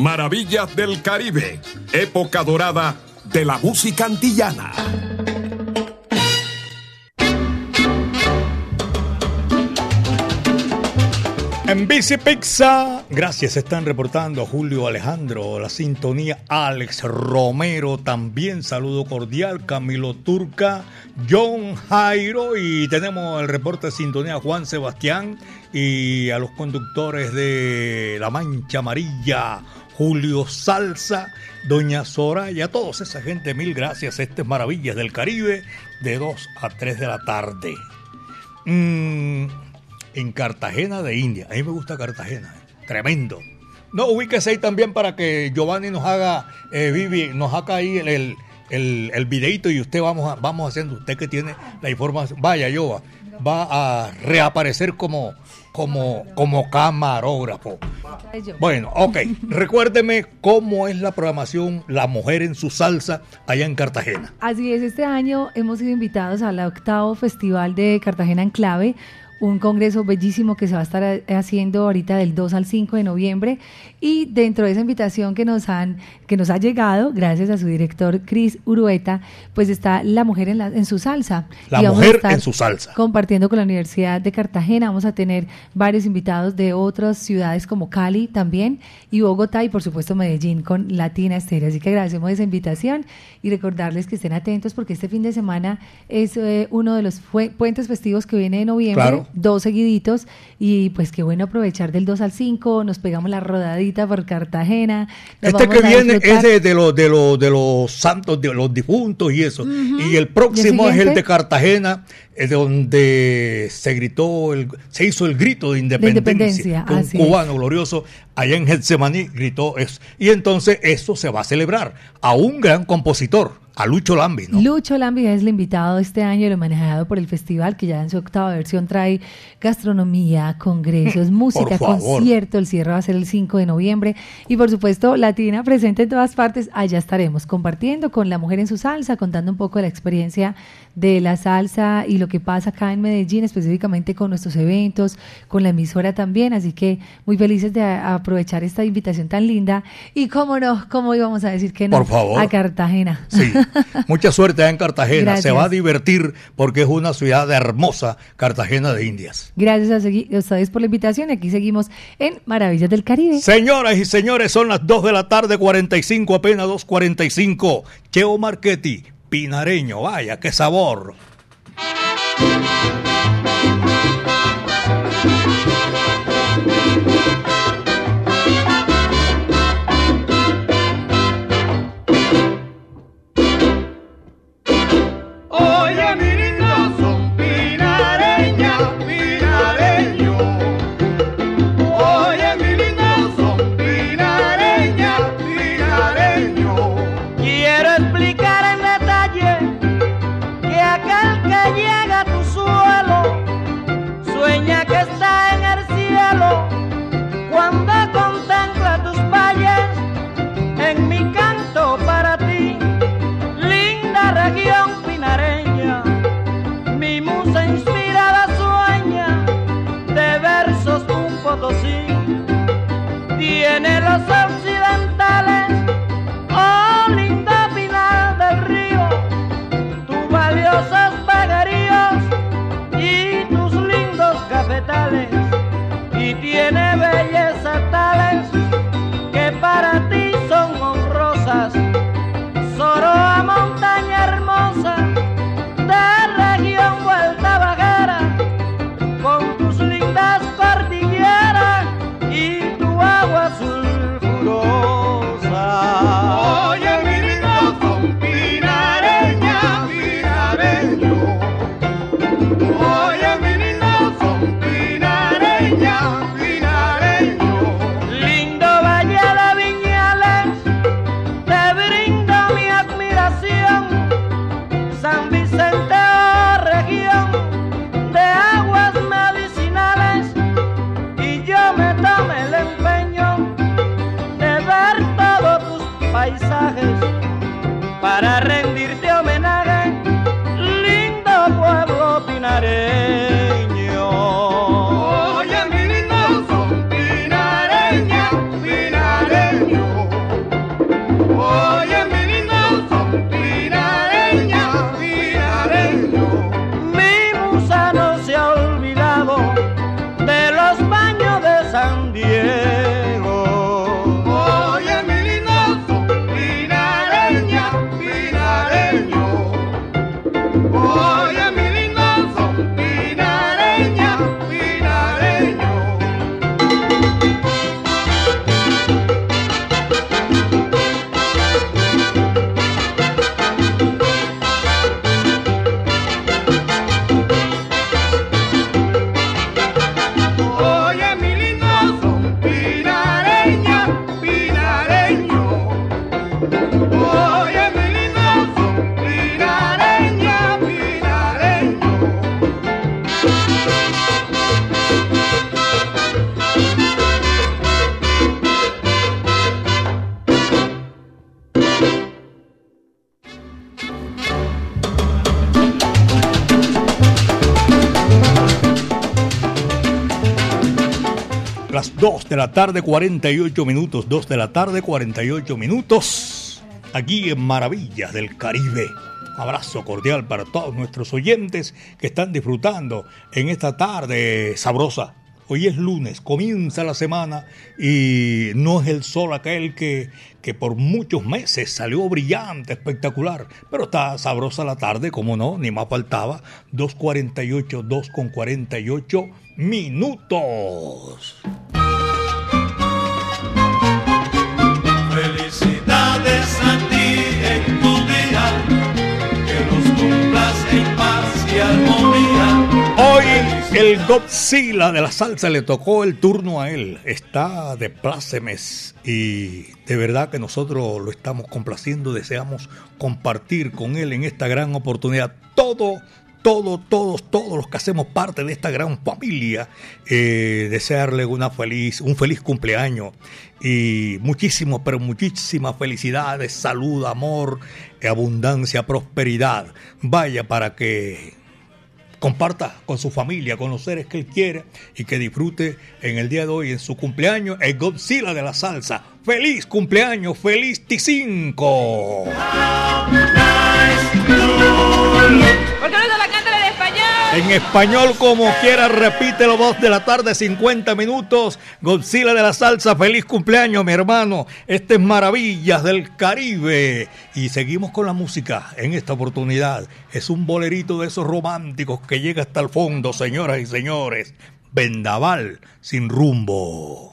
Maravillas 0.00 0.74
del 0.74 1.02
Caribe, 1.02 1.60
época 1.92 2.42
dorada 2.42 2.96
de 3.24 3.44
la 3.44 3.58
música 3.58 4.06
antillana. 4.06 4.72
En 11.68 11.86
Bici 11.86 12.16
Pizza, 12.16 13.04
gracias, 13.10 13.58
están 13.58 13.84
reportando 13.84 14.44
Julio 14.44 14.88
Alejandro, 14.88 15.60
la 15.60 15.68
sintonía 15.68 16.38
Alex 16.48 17.02
Romero, 17.02 17.98
también 17.98 18.62
saludo 18.64 19.04
cordial, 19.04 19.66
Camilo 19.66 20.14
Turca, 20.14 20.82
John 21.30 21.76
Jairo 21.76 22.56
y 22.56 22.88
tenemos 22.88 23.40
el 23.40 23.48
reporte 23.48 23.88
de 23.88 23.90
sintonía 23.92 24.40
Juan 24.40 24.66
Sebastián 24.66 25.38
y 25.72 26.30
a 26.30 26.40
los 26.40 26.50
conductores 26.52 27.32
de 27.34 28.16
La 28.18 28.30
Mancha 28.30 28.80
Amarilla, 28.80 29.60
Julio 30.04 30.46
Salsa, 30.48 31.30
Doña 31.68 32.06
Soraya, 32.06 32.68
todos 32.68 33.02
esa 33.02 33.20
gente, 33.20 33.52
mil 33.52 33.74
gracias, 33.74 34.18
este 34.18 34.40
es 34.40 34.48
Maravillas 34.48 34.96
del 34.96 35.12
Caribe, 35.12 35.62
de 36.00 36.16
2 36.16 36.48
a 36.62 36.70
3 36.70 36.98
de 36.98 37.06
la 37.06 37.18
tarde. 37.26 37.74
Mm, 38.64 39.44
en 40.14 40.32
Cartagena 40.32 41.02
de 41.02 41.16
India. 41.18 41.48
A 41.50 41.52
mí 41.54 41.62
me 41.62 41.72
gusta 41.72 41.98
Cartagena. 41.98 42.48
eh. 42.56 42.74
Tremendo. 42.86 43.40
No, 43.92 44.06
ubíquese 44.06 44.48
ahí 44.48 44.56
también 44.56 44.94
para 44.94 45.16
que 45.16 45.52
Giovanni 45.54 45.90
nos 45.90 46.06
haga, 46.06 46.46
eh, 46.72 46.92
Vivi, 46.92 47.32
nos 47.34 47.52
haga 47.52 47.74
ahí 47.74 47.98
el, 47.98 48.36
el, 48.70 49.26
videito 49.26 49.68
y 49.68 49.82
usted 49.82 50.00
vamos, 50.00 50.32
a- 50.32 50.36
vamos 50.36 50.70
haciendo, 50.70 50.94
usted 50.94 51.18
que 51.18 51.28
tiene 51.28 51.54
la 51.82 51.90
información. 51.90 52.40
Vaya, 52.40 52.70
Giova, 52.70 53.02
va 53.46 54.06
a 54.06 54.12
reaparecer 54.24 54.94
como, 54.94 55.34
como, 55.72 56.24
como 56.34 56.68
camarógrafo. 56.70 57.78
Bueno, 58.58 58.90
ok. 58.94 59.18
Recuérdeme 59.48 60.26
cómo 60.40 60.88
es 60.88 61.00
la 61.00 61.12
programación 61.12 61.84
La 61.88 62.06
Mujer 62.06 62.42
en 62.42 62.54
su 62.54 62.70
Salsa 62.70 63.22
allá 63.46 63.66
en 63.66 63.74
Cartagena. 63.74 64.32
Así 64.40 64.72
es, 64.72 64.82
este 64.82 65.04
año 65.04 65.48
hemos 65.54 65.78
sido 65.78 65.90
invitados 65.90 66.42
al 66.42 66.58
octavo 66.60 67.14
Festival 67.14 67.74
de 67.74 68.00
Cartagena 68.02 68.42
en 68.42 68.50
Clave, 68.50 68.94
un 69.40 69.58
congreso 69.58 70.04
bellísimo 70.04 70.56
que 70.56 70.68
se 70.68 70.74
va 70.74 70.80
a 70.80 70.82
estar 70.82 71.22
haciendo 71.28 71.84
ahorita 71.84 72.16
del 72.16 72.34
2 72.34 72.54
al 72.54 72.66
5 72.66 72.96
de 72.96 73.04
noviembre 73.04 73.58
y 74.00 74.26
dentro 74.26 74.64
de 74.64 74.72
esa 74.72 74.80
invitación 74.80 75.34
que 75.34 75.44
nos 75.44 75.68
han 75.68 75.98
que 76.26 76.36
nos 76.36 76.48
ha 76.48 76.56
llegado 76.56 77.12
gracias 77.12 77.50
a 77.50 77.58
su 77.58 77.66
director 77.66 78.20
Chris 78.24 78.58
Urueta, 78.64 79.20
pues 79.52 79.68
está 79.68 80.02
la 80.04 80.24
mujer 80.24 80.48
en, 80.48 80.58
la- 80.58 80.68
en 80.68 80.84
su 80.86 80.98
salsa. 80.98 81.48
La 81.70 81.82
Y 81.82 81.86
Mujer 81.88 82.20
en 82.24 82.40
su 82.40 82.52
Salsa. 82.52 82.94
compartiendo 82.94 83.48
con 83.48 83.56
la 83.58 83.64
Universidad 83.64 84.20
de 84.20 84.30
Cartagena. 84.32 84.86
Vamos 84.86 85.04
a 85.04 85.12
tener 85.14 85.46
varios 85.74 86.06
invitados 86.06 86.54
de 86.56 86.72
otras 86.72 87.18
ciudades 87.18 87.66
como 87.66 87.90
Cali 87.90 88.28
también 88.28 88.78
y 89.10 89.20
Bogotá 89.22 89.64
y 89.64 89.68
por 89.68 89.82
supuesto 89.82 90.14
Medellín 90.14 90.62
con 90.62 90.96
Latina 90.96 91.36
Estéreo. 91.36 91.68
Así 91.68 91.80
que 91.80 91.88
agradecemos 91.90 92.30
esa 92.30 92.42
invitación 92.44 93.04
y 93.42 93.50
recordarles 93.50 94.06
que 94.06 94.14
estén 94.14 94.32
atentos 94.32 94.72
porque 94.72 94.92
este 94.92 95.08
fin 95.08 95.22
de 95.22 95.32
semana 95.32 95.80
es 96.08 96.36
eh, 96.36 96.68
uno 96.70 96.94
de 96.94 97.02
los 97.02 97.20
puentes 97.58 97.88
festivos 97.88 98.26
que 98.26 98.36
viene 98.36 98.58
de 98.60 98.64
noviembre, 98.66 99.02
Claro. 99.02 99.26
dos 99.34 99.62
seguiditos 99.64 100.26
y 100.58 100.90
pues 100.90 101.10
qué 101.10 101.22
bueno 101.24 101.44
aprovechar 101.44 101.90
del 101.90 102.04
2 102.04 102.20
al 102.20 102.30
5, 102.32 102.84
nos 102.84 102.98
pegamos 103.00 103.30
la 103.30 103.40
rodadita 103.40 103.89
por 103.92 104.24
Cartagena. 104.26 105.08
nos 105.40 105.54
Este 105.54 105.68
que 105.68 105.80
viene 105.86 106.18
es 106.22 106.42
de, 106.42 106.60
de 106.60 106.74
los 106.74 106.94
de 106.94 107.08
los 107.08 107.38
de 107.38 107.50
los 107.50 107.90
santos, 107.92 108.40
de 108.40 108.52
los 108.54 108.72
difuntos 108.72 109.32
y 109.32 109.42
eso. 109.42 109.66
Y 109.66 110.16
el 110.16 110.28
próximo 110.28 110.84
¿Y 110.84 110.88
el 110.88 110.94
es 110.94 111.06
el 111.06 111.14
de 111.14 111.24
Cartagena, 111.24 112.04
es 112.34 112.50
de 112.50 112.56
donde 112.56 113.68
se 113.70 113.94
gritó, 113.94 114.54
el, 114.54 114.68
se 114.88 115.04
hizo 115.04 115.26
el 115.26 115.36
grito 115.36 115.72
de 115.72 115.80
independencia. 115.80 116.86
un 116.88 116.98
es. 116.98 117.10
cubano 117.12 117.54
glorioso 117.54 118.04
allá 118.34 118.56
en 118.56 118.66
Getsemaní 118.66 119.28
gritó 119.28 119.76
eso. 119.76 120.00
Y 120.18 120.30
entonces 120.30 120.78
eso 120.82 121.16
se 121.16 121.28
va 121.28 121.42
a 121.42 121.44
celebrar 121.44 121.94
a 122.20 122.34
un 122.34 122.60
gran 122.60 122.84
compositor, 122.84 123.59
a 123.76 123.86
Lucho 123.86 124.16
Lambi, 124.16 124.46
¿no? 124.48 124.60
Lucho 124.60 124.98
Lambi 124.98 125.26
es 125.26 125.42
el 125.42 125.48
invitado 125.48 125.98
este 125.98 126.22
año, 126.22 126.46
el 126.46 126.56
manejado 126.56 127.06
por 127.06 127.18
el 127.18 127.26
festival, 127.26 127.76
que 127.76 127.86
ya 127.86 128.02
en 128.02 128.10
su 128.10 128.18
octava 128.18 128.50
versión 128.50 128.86
trae 128.86 129.20
gastronomía, 129.60 130.56
congresos, 130.58 131.30
música, 131.30 131.78
concierto. 131.78 132.58
El 132.58 132.66
cierre 132.66 132.90
va 132.92 132.98
a 132.98 133.02
ser 133.02 133.16
el 133.16 133.26
5 133.26 133.58
de 133.58 133.66
noviembre. 133.66 134.16
Y 134.48 134.56
por 134.56 134.70
supuesto, 134.70 135.16
Latina 135.16 135.62
presente 135.62 136.02
en 136.02 136.08
todas 136.08 136.34
partes. 136.34 136.68
Allá 136.72 136.98
estaremos 136.98 137.46
compartiendo 137.46 138.10
con 138.10 138.28
la 138.28 138.38
mujer 138.38 138.58
en 138.60 138.66
su 138.66 138.76
salsa, 138.76 139.16
contando 139.16 139.50
un 139.52 139.56
poco 139.56 139.78
de 139.78 139.82
la 139.82 139.88
experiencia 139.88 140.54
de 140.94 141.20
la 141.20 141.36
salsa 141.36 142.04
y 142.06 142.18
lo 142.18 142.28
que 142.28 142.40
pasa 142.40 142.70
acá 142.70 142.92
en 142.92 143.00
Medellín, 143.00 143.44
específicamente 143.44 144.14
con 144.14 144.30
nuestros 144.30 144.56
eventos, 144.56 145.16
con 145.48 145.62
la 145.62 145.70
emisora 145.70 146.14
también. 146.14 146.52
Así 146.52 146.72
que 146.72 146.98
muy 147.26 147.38
felices 147.38 147.72
de 147.72 147.82
aprovechar 147.82 148.64
esta 148.64 148.84
invitación 148.84 149.28
tan 149.28 149.46
linda. 149.46 149.84
Y 150.14 150.28
cómo 150.28 150.58
no, 150.58 150.86
cómo 150.90 151.14
íbamos 151.14 151.44
a 151.44 151.50
decir 151.50 151.72
que 151.72 151.88
no 151.88 151.98
Por 151.98 152.06
favor. 152.06 152.40
a 152.40 152.48
Cartagena. 152.48 153.26
Sí, 153.28 153.52
mucha 154.06 154.32
suerte 154.32 154.66
en 154.66 154.76
Cartagena. 154.76 155.22
Gracias. 155.22 155.42
Se 155.42 155.50
va 155.50 155.64
a 155.64 155.68
divertir 155.68 156.34
porque 156.56 156.82
es 156.82 156.88
una 156.88 157.14
ciudad 157.14 157.50
hermosa, 157.50 158.16
Cartagena 158.36 158.92
de 158.92 159.06
Indias. 159.06 159.52
Gracias 159.56 160.04
a 160.04 160.38
ustedes 160.38 160.70
por 160.70 160.82
la 160.82 160.86
invitación. 160.86 161.30
Aquí 161.30 161.50
seguimos 161.50 161.90
en 162.18 162.40
Maravillas 162.46 162.90
del 162.90 163.04
Caribe. 163.04 163.40
Señoras 163.40 163.96
y 163.96 164.04
señores, 164.04 164.52
son 164.52 164.68
las 164.68 164.86
2 164.86 165.04
de 165.04 165.12
la 165.12 165.28
tarde, 165.28 165.58
45, 165.58 166.34
apenas 166.34 166.66
2.45. 166.66 167.84
Cheo 168.10 168.38
Marchetti, 168.38 169.04
pinareño, 169.28 170.02
vaya, 170.02 170.40
qué 170.40 170.52
sabor. 170.52 171.14
Potosí. 221.80 222.06
Tiene 223.38 224.00
los 224.00 224.20
occidentales 224.22 224.49
de 372.30 372.36
la 372.36 372.52
tarde, 372.52 372.80
48 372.80 373.66
minutos. 373.66 374.08
2 374.08 374.28
de 374.28 374.36
la 374.36 374.52
tarde, 374.52 374.82
48 374.82 375.56
minutos. 375.56 376.62
Aquí 376.92 377.28
en 377.28 377.40
Maravillas 377.40 378.12
del 378.12 378.36
Caribe. 378.36 378.86
Abrazo 379.36 379.84
cordial 379.84 380.28
para 380.28 380.44
todos 380.44 380.72
nuestros 380.74 381.12
oyentes 381.12 381.74
que 381.98 382.06
están 382.06 382.32
disfrutando 382.32 383.04
en 383.32 383.48
esta 383.48 383.76
tarde 383.76 384.56
sabrosa. 384.56 385.16
Hoy 385.48 385.66
es 385.66 385.76
lunes, 385.76 386.20
comienza 386.20 386.84
la 386.84 386.94
semana 386.94 387.46
y 387.76 388.52
no 388.54 388.80
es 388.80 388.86
el 388.86 389.02
sol 389.02 389.34
aquel 389.34 389.74
que, 389.74 390.10
que 390.40 390.54
por 390.54 390.76
muchos 390.76 391.26
meses 391.26 391.72
salió 391.72 392.08
brillante, 392.08 392.74
espectacular, 392.74 393.48
pero 393.72 393.84
está 393.84 394.16
sabrosa 394.18 394.62
la 394.62 394.76
tarde, 394.76 395.10
como 395.10 395.36
no, 395.36 395.58
ni 395.58 395.72
más 395.72 395.88
faltaba. 395.88 396.44
2.48, 396.72 397.88
2.48 397.88 399.32
minutos. 399.56 401.42
Hoy 412.96 413.24
el 413.72 414.04
Godzilla 414.06 414.92
de 414.92 415.00
la 415.00 415.10
salsa 415.10 415.48
le 415.48 415.62
tocó 415.62 416.04
el 416.04 416.18
turno 416.18 416.60
a 416.60 416.70
él. 416.70 416.98
Está 417.04 417.76
de 417.76 417.90
plácemes 417.90 418.94
y 419.04 419.62
de 419.86 419.96
verdad 419.96 420.30
que 420.30 420.38
nosotros 420.38 421.00
lo 421.00 421.10
estamos 421.10 421.46
complaciendo. 421.48 422.12
Deseamos 422.12 422.68
compartir 422.98 423.72
con 423.72 423.96
él 423.96 424.12
en 424.12 424.24
esta 424.24 424.48
gran 424.48 424.74
oportunidad 424.74 425.34
todo. 425.54 426.00
Todos, 426.42 426.80
todos, 426.88 427.30
todos 427.30 427.56
los 427.56 427.68
que 427.68 427.76
hacemos 427.76 428.06
parte 428.06 428.44
de 428.44 428.52
esta 428.52 428.70
gran 428.70 428.98
familia, 429.04 429.68
eh, 430.08 430.68
desearle 430.70 431.26
una 431.26 431.50
feliz, 431.50 432.00
un 432.00 432.16
feliz 432.16 432.40
cumpleaños 432.40 433.12
y 433.60 434.16
muchísimas, 434.22 434.80
pero 434.82 434.98
muchísimas 434.98 435.76
felicidades, 435.76 436.52
salud, 436.52 437.04
amor, 437.04 437.60
abundancia, 438.02 438.86
prosperidad. 438.86 439.74
Vaya 440.00 440.48
para 440.48 440.74
que 440.74 441.34
comparta 442.20 442.76
con 442.86 442.98
su 442.98 443.10
familia, 443.10 443.56
con 443.56 443.70
los 443.70 443.82
seres 443.82 444.06
que 444.06 444.18
él 444.18 444.26
quiere 444.26 444.64
y 444.94 445.04
que 445.04 445.18
disfrute 445.18 445.76
en 446.02 446.18
el 446.18 446.28
día 446.28 446.42
de 446.42 446.48
hoy, 446.48 446.70
en 446.70 446.78
su 446.78 446.96
cumpleaños, 446.96 447.58
el 447.60 447.76
Godzilla 447.76 448.32
de 448.34 448.42
la 448.42 448.54
salsa. 448.54 449.02
¡Feliz 449.24 449.66
cumpleaños! 449.66 450.38
¡Feliz 450.38 450.86
T5! 450.86 452.28
En 457.32 457.48
español, 457.52 458.14
como 458.18 458.52
quiera, 458.60 458.88
repítelo, 458.88 459.56
voz 459.56 459.80
de 459.80 459.88
la 459.88 460.04
tarde, 460.04 460.34
50 460.34 460.96
minutos. 460.96 461.60
Godzilla 461.80 462.34
de 462.34 462.42
la 462.42 462.52
salsa, 462.52 462.96
feliz 462.96 463.24
cumpleaños, 463.24 463.84
mi 463.84 463.92
hermano. 463.92 464.48
Este 464.66 464.94
es 464.94 465.00
Maravillas 465.00 465.84
del 465.84 466.16
Caribe. 466.16 467.08
Y 467.36 467.50
seguimos 467.50 467.92
con 467.92 468.06
la 468.06 468.14
música 468.14 468.72
en 468.76 468.94
esta 468.94 469.12
oportunidad. 469.12 469.86
Es 470.12 470.28
un 470.28 470.44
bolerito 470.44 471.00
de 471.00 471.06
esos 471.06 471.24
románticos 471.24 472.00
que 472.00 472.18
llega 472.18 472.42
hasta 472.42 472.58
el 472.58 472.68
fondo, 472.68 473.12
señoras 473.12 473.60
y 473.60 473.66
señores. 473.66 474.34
Vendaval 474.72 475.60
sin 475.80 476.08
rumbo. 476.08 477.12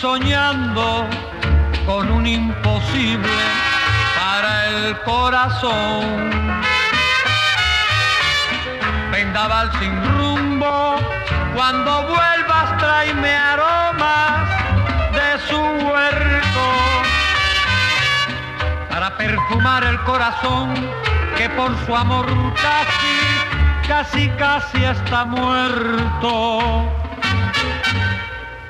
soñando 0.00 1.08
con 1.84 2.10
un 2.10 2.26
imposible 2.26 3.28
para 4.16 4.66
el 4.68 5.00
corazón. 5.00 6.30
Vendaval 9.10 9.72
sin 9.80 9.92
rumbo, 10.16 10.96
cuando 11.54 12.02
vuelvas 12.02 12.76
tráeme 12.78 13.34
aromas 13.34 14.48
de 15.12 15.38
su 15.48 15.58
huerto 15.58 16.64
para 18.88 19.16
perfumar 19.16 19.82
el 19.82 19.98
corazón 20.04 20.74
que 21.36 21.48
por 21.50 21.76
su 21.86 21.96
amor 21.96 22.26
casi, 22.54 23.88
casi, 23.88 24.28
casi 24.38 24.84
está 24.84 25.24
muerto. 25.24 27.07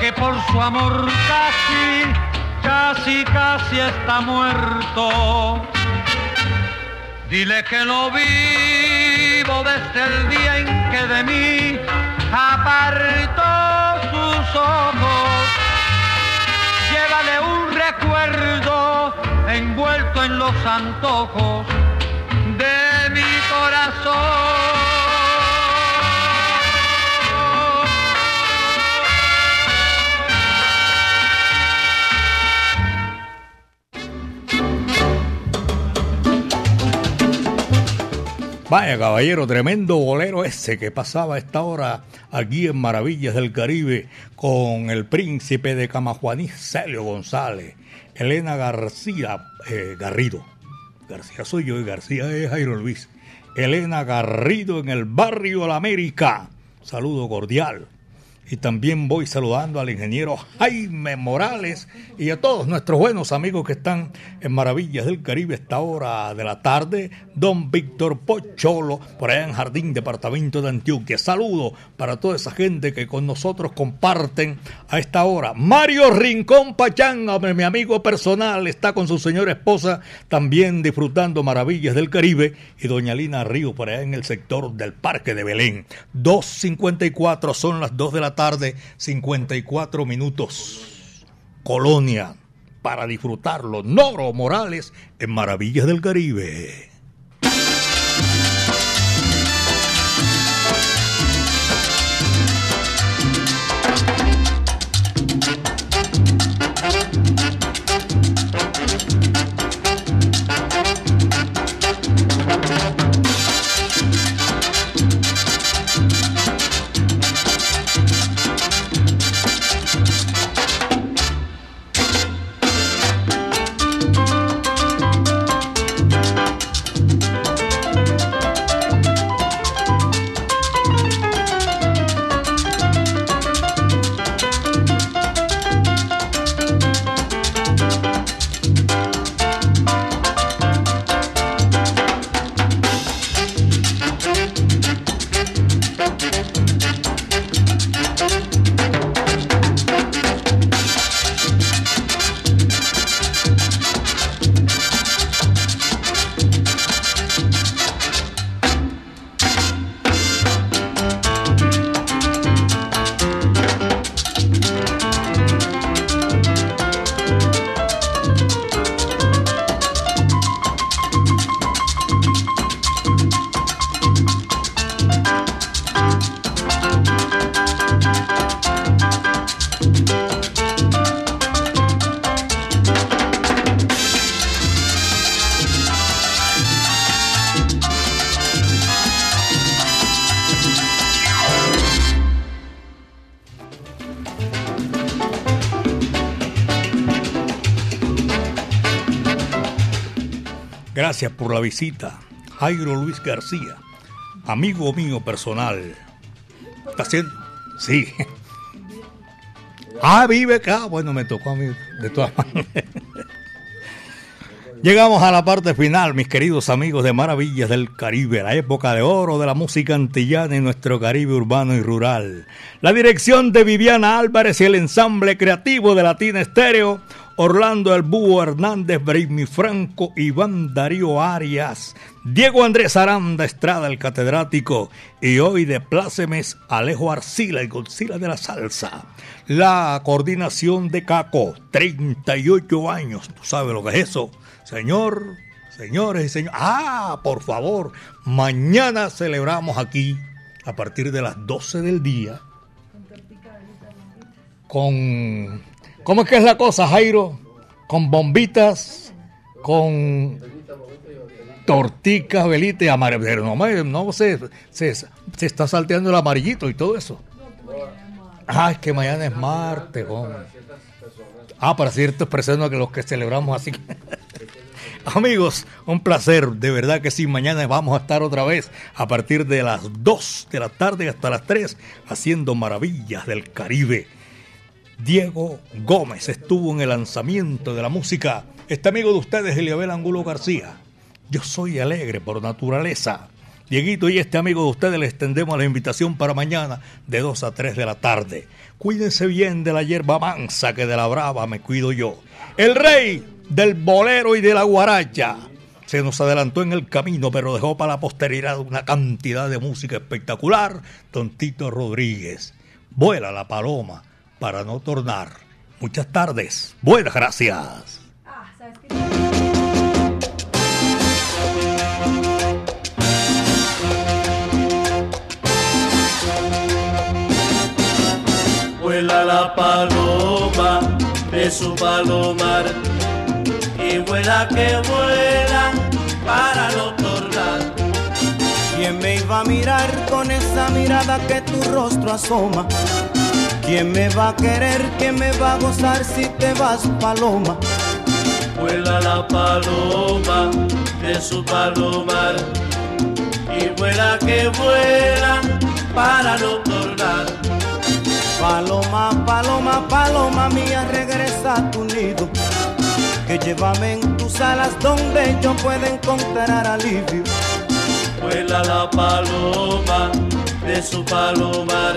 Que 0.00 0.12
por 0.12 0.34
su 0.50 0.60
amor 0.60 1.06
casi, 1.28 2.12
casi, 2.62 3.24
casi 3.24 3.78
está 3.78 4.20
muerto. 4.20 5.62
Dile 7.30 7.62
que 7.64 7.84
no 7.84 8.10
vivo 8.10 9.62
desde 9.62 10.04
el 10.04 10.28
día 10.28 10.58
en 10.58 10.90
que 10.90 11.06
de 11.06 11.22
mí 11.24 11.78
apartó 12.32 14.10
sus 14.10 14.56
ojos. 14.56 15.28
Llévale 16.90 17.40
un 17.40 17.72
recuerdo 17.72 19.14
envuelto 19.48 20.24
en 20.24 20.38
los 20.38 20.66
antojos 20.66 21.66
de 22.58 23.10
mi 23.10 23.22
corazón. 23.48 24.65
Vaya 38.68 38.98
caballero, 38.98 39.46
tremendo 39.46 39.96
bolero 39.96 40.44
ese 40.44 40.76
que 40.76 40.90
pasaba 40.90 41.36
a 41.36 41.38
esta 41.38 41.62
hora 41.62 42.02
aquí 42.32 42.66
en 42.66 42.76
Maravillas 42.76 43.36
del 43.36 43.52
Caribe 43.52 44.08
con 44.34 44.90
el 44.90 45.06
príncipe 45.06 45.76
de 45.76 45.86
Camajuaní, 45.86 46.48
Celio 46.48 47.04
González, 47.04 47.76
Elena 48.16 48.56
García 48.56 49.44
eh, 49.70 49.94
Garrido. 49.96 50.44
García 51.08 51.44
soy 51.44 51.64
yo 51.64 51.78
y 51.78 51.84
García 51.84 52.28
es 52.28 52.50
Jairo 52.50 52.74
Luis. 52.74 53.08
Elena 53.54 54.02
Garrido 54.02 54.80
en 54.80 54.88
el 54.88 55.04
barrio 55.04 55.68
La 55.68 55.76
América. 55.76 56.48
Saludo 56.82 57.28
cordial. 57.28 57.86
Y 58.48 58.58
también 58.58 59.08
voy 59.08 59.26
saludando 59.26 59.80
al 59.80 59.90
ingeniero 59.90 60.36
Jaime 60.58 61.16
Morales 61.16 61.88
y 62.16 62.30
a 62.30 62.40
todos 62.40 62.68
nuestros 62.68 62.96
buenos 62.96 63.32
amigos 63.32 63.66
que 63.66 63.72
están 63.72 64.12
en 64.40 64.52
Maravillas 64.52 65.04
del 65.04 65.20
Caribe 65.20 65.54
a 65.54 65.58
esta 65.58 65.80
hora 65.80 66.32
de 66.32 66.44
la 66.44 66.62
tarde. 66.62 67.10
Don 67.34 67.72
Víctor 67.72 68.20
Pocholo, 68.20 69.00
por 69.18 69.32
allá 69.32 69.48
en 69.48 69.52
Jardín, 69.52 69.92
Departamento 69.92 70.62
de 70.62 70.68
Antioquia. 70.68 71.18
Saludo 71.18 71.72
para 71.96 72.20
toda 72.20 72.36
esa 72.36 72.52
gente 72.52 72.92
que 72.92 73.08
con 73.08 73.26
nosotros 73.26 73.72
comparten 73.72 74.60
a 74.88 75.00
esta 75.00 75.24
hora. 75.24 75.52
Mario 75.52 76.10
Rincón 76.10 76.76
Pachanga, 76.76 77.40
mi 77.40 77.64
amigo 77.64 78.00
personal, 78.02 78.68
está 78.68 78.92
con 78.92 79.08
su 79.08 79.18
señora 79.18 79.52
esposa 79.52 80.02
también 80.28 80.82
disfrutando 80.82 81.42
Maravillas 81.42 81.96
del 81.96 82.10
Caribe. 82.10 82.54
Y 82.78 82.86
doña 82.86 83.16
Lina 83.16 83.42
Río, 83.42 83.74
por 83.74 83.88
allá 83.88 84.02
en 84.02 84.14
el 84.14 84.22
sector 84.22 84.72
del 84.74 84.92
Parque 84.92 85.34
de 85.34 85.42
Belén. 85.42 85.86
2.54 86.14 87.52
son 87.52 87.80
las 87.80 87.96
2 87.96 88.12
de 88.12 88.20
la 88.20 88.35
tarde, 88.35 88.35
54 88.96 90.06
minutos. 90.06 91.24
Colonia, 91.64 92.36
para 92.82 93.08
disfrutarlo. 93.08 93.82
Noro 93.82 94.32
Morales 94.32 94.92
en 95.18 95.32
Maravillas 95.32 95.86
del 95.86 96.00
Caribe. 96.00 96.95
Por 201.46 201.54
la 201.54 201.60
visita. 201.60 202.18
Jairo 202.58 202.96
Luis 202.96 203.22
García, 203.22 203.76
amigo 204.46 204.92
mío 204.92 205.20
personal. 205.20 205.94
¿Está 206.90 207.04
haciendo? 207.04 207.30
Sí. 207.78 208.08
Ah, 210.02 210.26
vive 210.26 210.56
acá. 210.56 210.86
Bueno, 210.86 211.12
me 211.12 211.24
tocó 211.24 211.50
a 211.50 211.54
mí 211.54 211.66
de 212.02 212.10
todas 212.10 212.32
maneras. 212.36 212.84
Llegamos 214.82 215.22
a 215.22 215.30
la 215.30 215.44
parte 215.44 215.72
final, 215.74 216.14
mis 216.14 216.26
queridos 216.26 216.68
amigos 216.68 217.04
de 217.04 217.12
Maravillas 217.12 217.70
del 217.70 217.94
Caribe, 217.94 218.42
la 218.42 218.54
época 218.54 218.92
de 218.92 219.02
oro 219.02 219.38
de 219.38 219.46
la 219.46 219.54
música 219.54 219.94
antillana 219.94 220.56
en 220.56 220.64
nuestro 220.64 220.98
Caribe 220.98 221.32
urbano 221.34 221.74
y 221.74 221.80
rural. 221.80 222.46
La 222.80 222.92
dirección 222.92 223.52
de 223.52 223.62
Viviana 223.62 224.18
Álvarez 224.18 224.60
y 224.60 224.64
el 224.64 224.74
ensamble 224.74 225.38
creativo 225.38 225.94
de 225.94 226.02
Latina 226.02 226.40
Estéreo, 226.40 227.00
Orlando 227.38 227.94
El 227.94 228.04
Hernández, 228.42 229.04
Brimi 229.04 229.44
Franco, 229.44 230.10
Iván 230.16 230.72
Darío 230.72 231.20
Arias, 231.20 231.94
Diego 232.24 232.64
Andrés 232.64 232.96
Aranda 232.96 233.44
Estrada, 233.44 233.88
el 233.88 233.98
catedrático, 233.98 234.90
y 235.20 235.38
hoy 235.38 235.66
de 235.66 235.80
Plácemes, 235.80 236.56
Alejo 236.70 237.12
Arcila 237.12 237.62
y 237.62 237.66
Godzilla 237.66 238.16
de 238.16 238.28
la 238.28 238.38
Salsa. 238.38 239.04
La 239.48 240.00
coordinación 240.02 240.88
de 240.88 241.04
Caco, 241.04 241.54
38 241.72 242.90
años, 242.90 243.28
¿tú 243.28 243.44
sabes 243.44 243.74
lo 243.74 243.84
que 243.84 243.90
es 243.90 244.08
eso? 244.08 244.30
Señor, 244.64 245.36
señores 245.76 246.24
y 246.24 246.28
señores, 246.30 246.58
ah, 246.58 247.20
por 247.22 247.42
favor, 247.42 247.92
mañana 248.24 249.10
celebramos 249.10 249.76
aquí 249.76 250.18
a 250.64 250.74
partir 250.74 251.12
de 251.12 251.20
las 251.20 251.46
12 251.46 251.82
del 251.82 252.02
día 252.02 252.40
con 254.68 255.62
¿Cómo 256.06 256.22
es 256.22 256.28
que 256.28 256.36
es 256.36 256.44
la 256.44 256.56
cosa, 256.56 256.86
Jairo? 256.86 257.36
Con 257.88 258.12
bombitas, 258.12 259.12
con 259.60 260.40
torticas, 261.64 262.46
velitas 262.46 262.88
amarillo. 262.90 263.42
No, 263.42 264.04
no 264.04 264.12
se, 264.12 264.38
se, 264.70 264.94
se, 264.94 265.06
está 265.40 265.66
salteando 265.66 266.10
el 266.10 266.14
amarillito 266.14 266.70
y 266.70 266.74
todo 266.74 266.96
eso. 266.96 267.20
Ah, 268.46 268.70
es 268.70 268.78
que 268.78 268.92
mañana 268.92 269.26
es 269.26 269.34
martes, 269.34 270.06
hombre. 270.08 270.38
Ah, 271.58 271.74
para 271.74 271.90
ciertas 271.90 272.28
personas 272.28 272.70
que 272.70 272.76
los 272.76 272.92
que 272.92 273.02
celebramos 273.02 273.60
así. 273.60 273.72
Amigos, 275.06 275.66
un 275.86 275.98
placer, 275.98 276.50
de 276.50 276.70
verdad 276.70 277.00
que 277.00 277.10
sí, 277.10 277.26
mañana 277.26 277.66
vamos 277.66 277.98
a 277.98 278.02
estar 278.02 278.22
otra 278.22 278.44
vez 278.44 278.70
a 278.94 279.08
partir 279.08 279.44
de 279.44 279.64
las 279.64 279.80
2 280.04 280.48
de 280.52 280.60
la 280.60 280.68
tarde 280.68 281.08
hasta 281.08 281.30
las 281.30 281.42
3 281.46 281.76
haciendo 282.06 282.54
maravillas 282.54 283.26
del 283.26 283.50
Caribe. 283.50 284.06
Diego 284.98 285.60
Gómez 285.84 286.28
estuvo 286.30 286.72
en 286.72 286.80
el 286.80 286.88
lanzamiento 286.88 287.74
de 287.74 287.82
la 287.82 287.90
música. 287.90 288.44
Este 288.66 288.88
amigo 288.88 289.12
de 289.12 289.18
ustedes, 289.18 289.56
Eliabel 289.56 289.90
Angulo 289.90 290.24
García. 290.24 290.76
Yo 291.30 291.42
soy 291.42 291.78
alegre 291.78 292.20
por 292.20 292.42
naturaleza. 292.42 293.28
Dieguito 293.68 294.08
y 294.08 294.18
este 294.18 294.38
amigo 294.38 294.64
de 294.64 294.70
ustedes 294.70 294.98
les 294.98 295.10
extendemos 295.10 295.58
la 295.58 295.64
invitación 295.64 296.16
para 296.16 296.32
mañana 296.32 296.80
de 297.06 297.20
2 297.20 297.42
a 297.42 297.52
3 297.52 297.76
de 297.76 297.84
la 297.84 297.96
tarde. 297.96 298.48
Cuídense 298.78 299.26
bien 299.26 299.64
de 299.64 299.74
la 299.74 299.82
hierba 299.82 300.18
mansa 300.18 300.74
que 300.74 300.86
de 300.86 300.96
la 300.96 301.06
brava 301.06 301.46
me 301.46 301.60
cuido 301.60 301.92
yo. 301.92 302.18
El 302.56 302.74
rey 302.74 303.22
del 303.50 303.74
bolero 303.74 304.34
y 304.34 304.40
de 304.40 304.54
la 304.54 304.62
guaracha. 304.62 305.36
Se 305.84 306.02
nos 306.02 306.20
adelantó 306.20 306.62
en 306.62 306.72
el 306.72 306.88
camino, 306.88 307.30
pero 307.30 307.54
dejó 307.54 307.76
para 307.76 307.92
la 307.92 308.00
posteridad 308.00 308.58
una 308.58 308.84
cantidad 308.84 309.50
de 309.50 309.58
música 309.58 309.96
espectacular. 309.96 310.80
Tontito 311.10 311.70
Rodríguez. 311.70 312.54
Vuela 312.90 313.30
la 313.30 313.46
paloma 313.46 314.02
para 314.38 314.64
no 314.64 314.80
tornar. 314.80 315.28
Muchas 315.80 316.06
tardes. 316.06 316.74
Buenas 316.82 317.14
gracias. 317.14 318.00
Vuela 328.80 329.24
la 329.24 329.54
paloma 329.54 330.96
de 331.30 331.50
su 331.50 331.74
palomar 331.74 332.64
y 333.78 333.98
vuela 333.98 334.48
que 334.48 334.80
vuela 334.88 335.72
para 336.24 336.70
no 336.76 336.94
tornar. 336.94 337.74
¿Quién 338.76 338.98
me 338.98 339.16
iba 339.16 339.40
a 339.40 339.44
mirar 339.44 339.90
con 340.08 340.30
esa 340.30 340.68
mirada 340.70 341.18
que 341.26 341.40
tu 341.42 341.60
rostro 341.72 342.12
asoma? 342.12 342.66
¿Quién 343.66 343.90
me 343.90 344.08
va 344.10 344.28
a 344.28 344.36
querer? 344.36 344.80
¿Quién 344.96 345.18
me 345.18 345.32
va 345.38 345.54
a 345.54 345.58
gozar 345.58 346.04
si 346.04 346.26
te 346.38 346.54
vas, 346.54 346.82
paloma? 347.00 347.56
Vuela 348.60 349.00
la 349.00 349.26
paloma 349.26 350.52
de 351.02 351.20
su 351.20 351.44
palomar 351.44 352.36
y 353.58 353.68
vuela 353.76 354.18
que 354.20 354.48
vuela 354.56 355.40
para 355.92 356.38
no 356.38 356.58
tornar. 356.58 357.26
Paloma, 358.40 359.24
paloma, 359.26 359.88
paloma 359.88 360.48
mía, 360.50 360.86
regresa 360.92 361.54
a 361.56 361.70
tu 361.72 361.82
nido. 361.86 362.28
Que 363.26 363.36
llévame 363.36 363.94
en 363.94 364.16
tus 364.16 364.40
alas 364.40 364.78
donde 364.78 365.36
yo 365.42 365.56
pueda 365.56 365.88
encontrar 365.88 366.68
alivio. 366.68 367.24
Vuela 368.22 368.62
la 368.62 368.88
paloma 368.88 370.12
de 370.64 370.80
su 370.80 371.04
palomar 371.04 371.96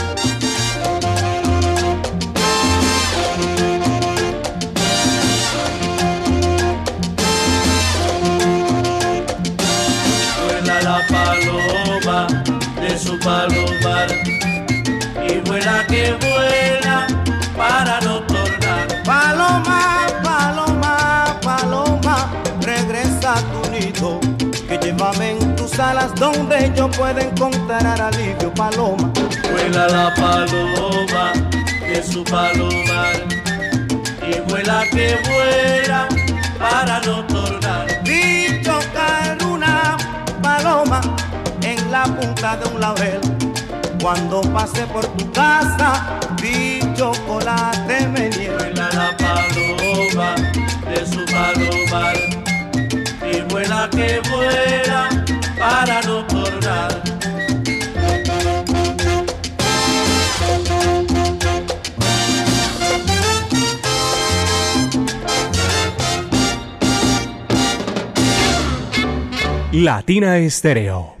Su 13.01 13.17
palomar 13.19 14.09
y 15.27 15.39
vuela 15.47 15.85
que 15.87 16.13
vuela 16.21 17.07
para 17.57 17.99
no 18.01 18.21
tornar. 18.21 18.87
Paloma, 19.03 20.07
paloma, 20.23 21.39
paloma, 21.41 22.31
regresa 22.61 23.33
a 23.33 23.41
tu 23.51 23.71
nido. 23.71 24.19
Que 24.67 24.77
llévame 24.77 25.31
en 25.31 25.55
tus 25.55 25.79
alas 25.79 26.13
donde 26.15 26.71
yo 26.75 26.89
pueda 26.91 27.21
encontrar 27.21 27.99
alivio, 27.99 28.53
paloma. 28.53 29.11
Vuela 29.51 29.87
la 29.87 30.13
paloma 30.15 31.33
de 31.89 32.03
su 32.03 32.23
palomar 32.23 33.15
y 34.21 34.39
vuela 34.49 34.83
que 34.91 35.17
vuela 35.27 36.07
para 36.59 36.99
no 36.99 37.25
tornar. 37.25 37.30
La 42.01 42.15
punta 42.15 42.57
de 42.57 42.65
un 42.73 42.81
laurel. 42.81 43.21
Cuando 44.01 44.41
pasé 44.53 44.85
por 44.87 45.05
tu 45.17 45.31
casa, 45.31 46.19
vi 46.41 46.79
chocolate 46.95 48.07
me 48.07 48.29
Vuela 48.29 48.89
la 48.99 49.09
paloma 49.17 50.35
de 50.89 51.05
su 51.05 51.23
palomar 51.25 52.17
y 53.31 53.41
vuela 53.51 53.87
que 53.91 54.19
vuela 54.29 55.09
para 55.59 56.01
no 56.01 56.25
tornar. 56.25 57.01
Latina 69.71 70.37
Estéreo 70.37 71.20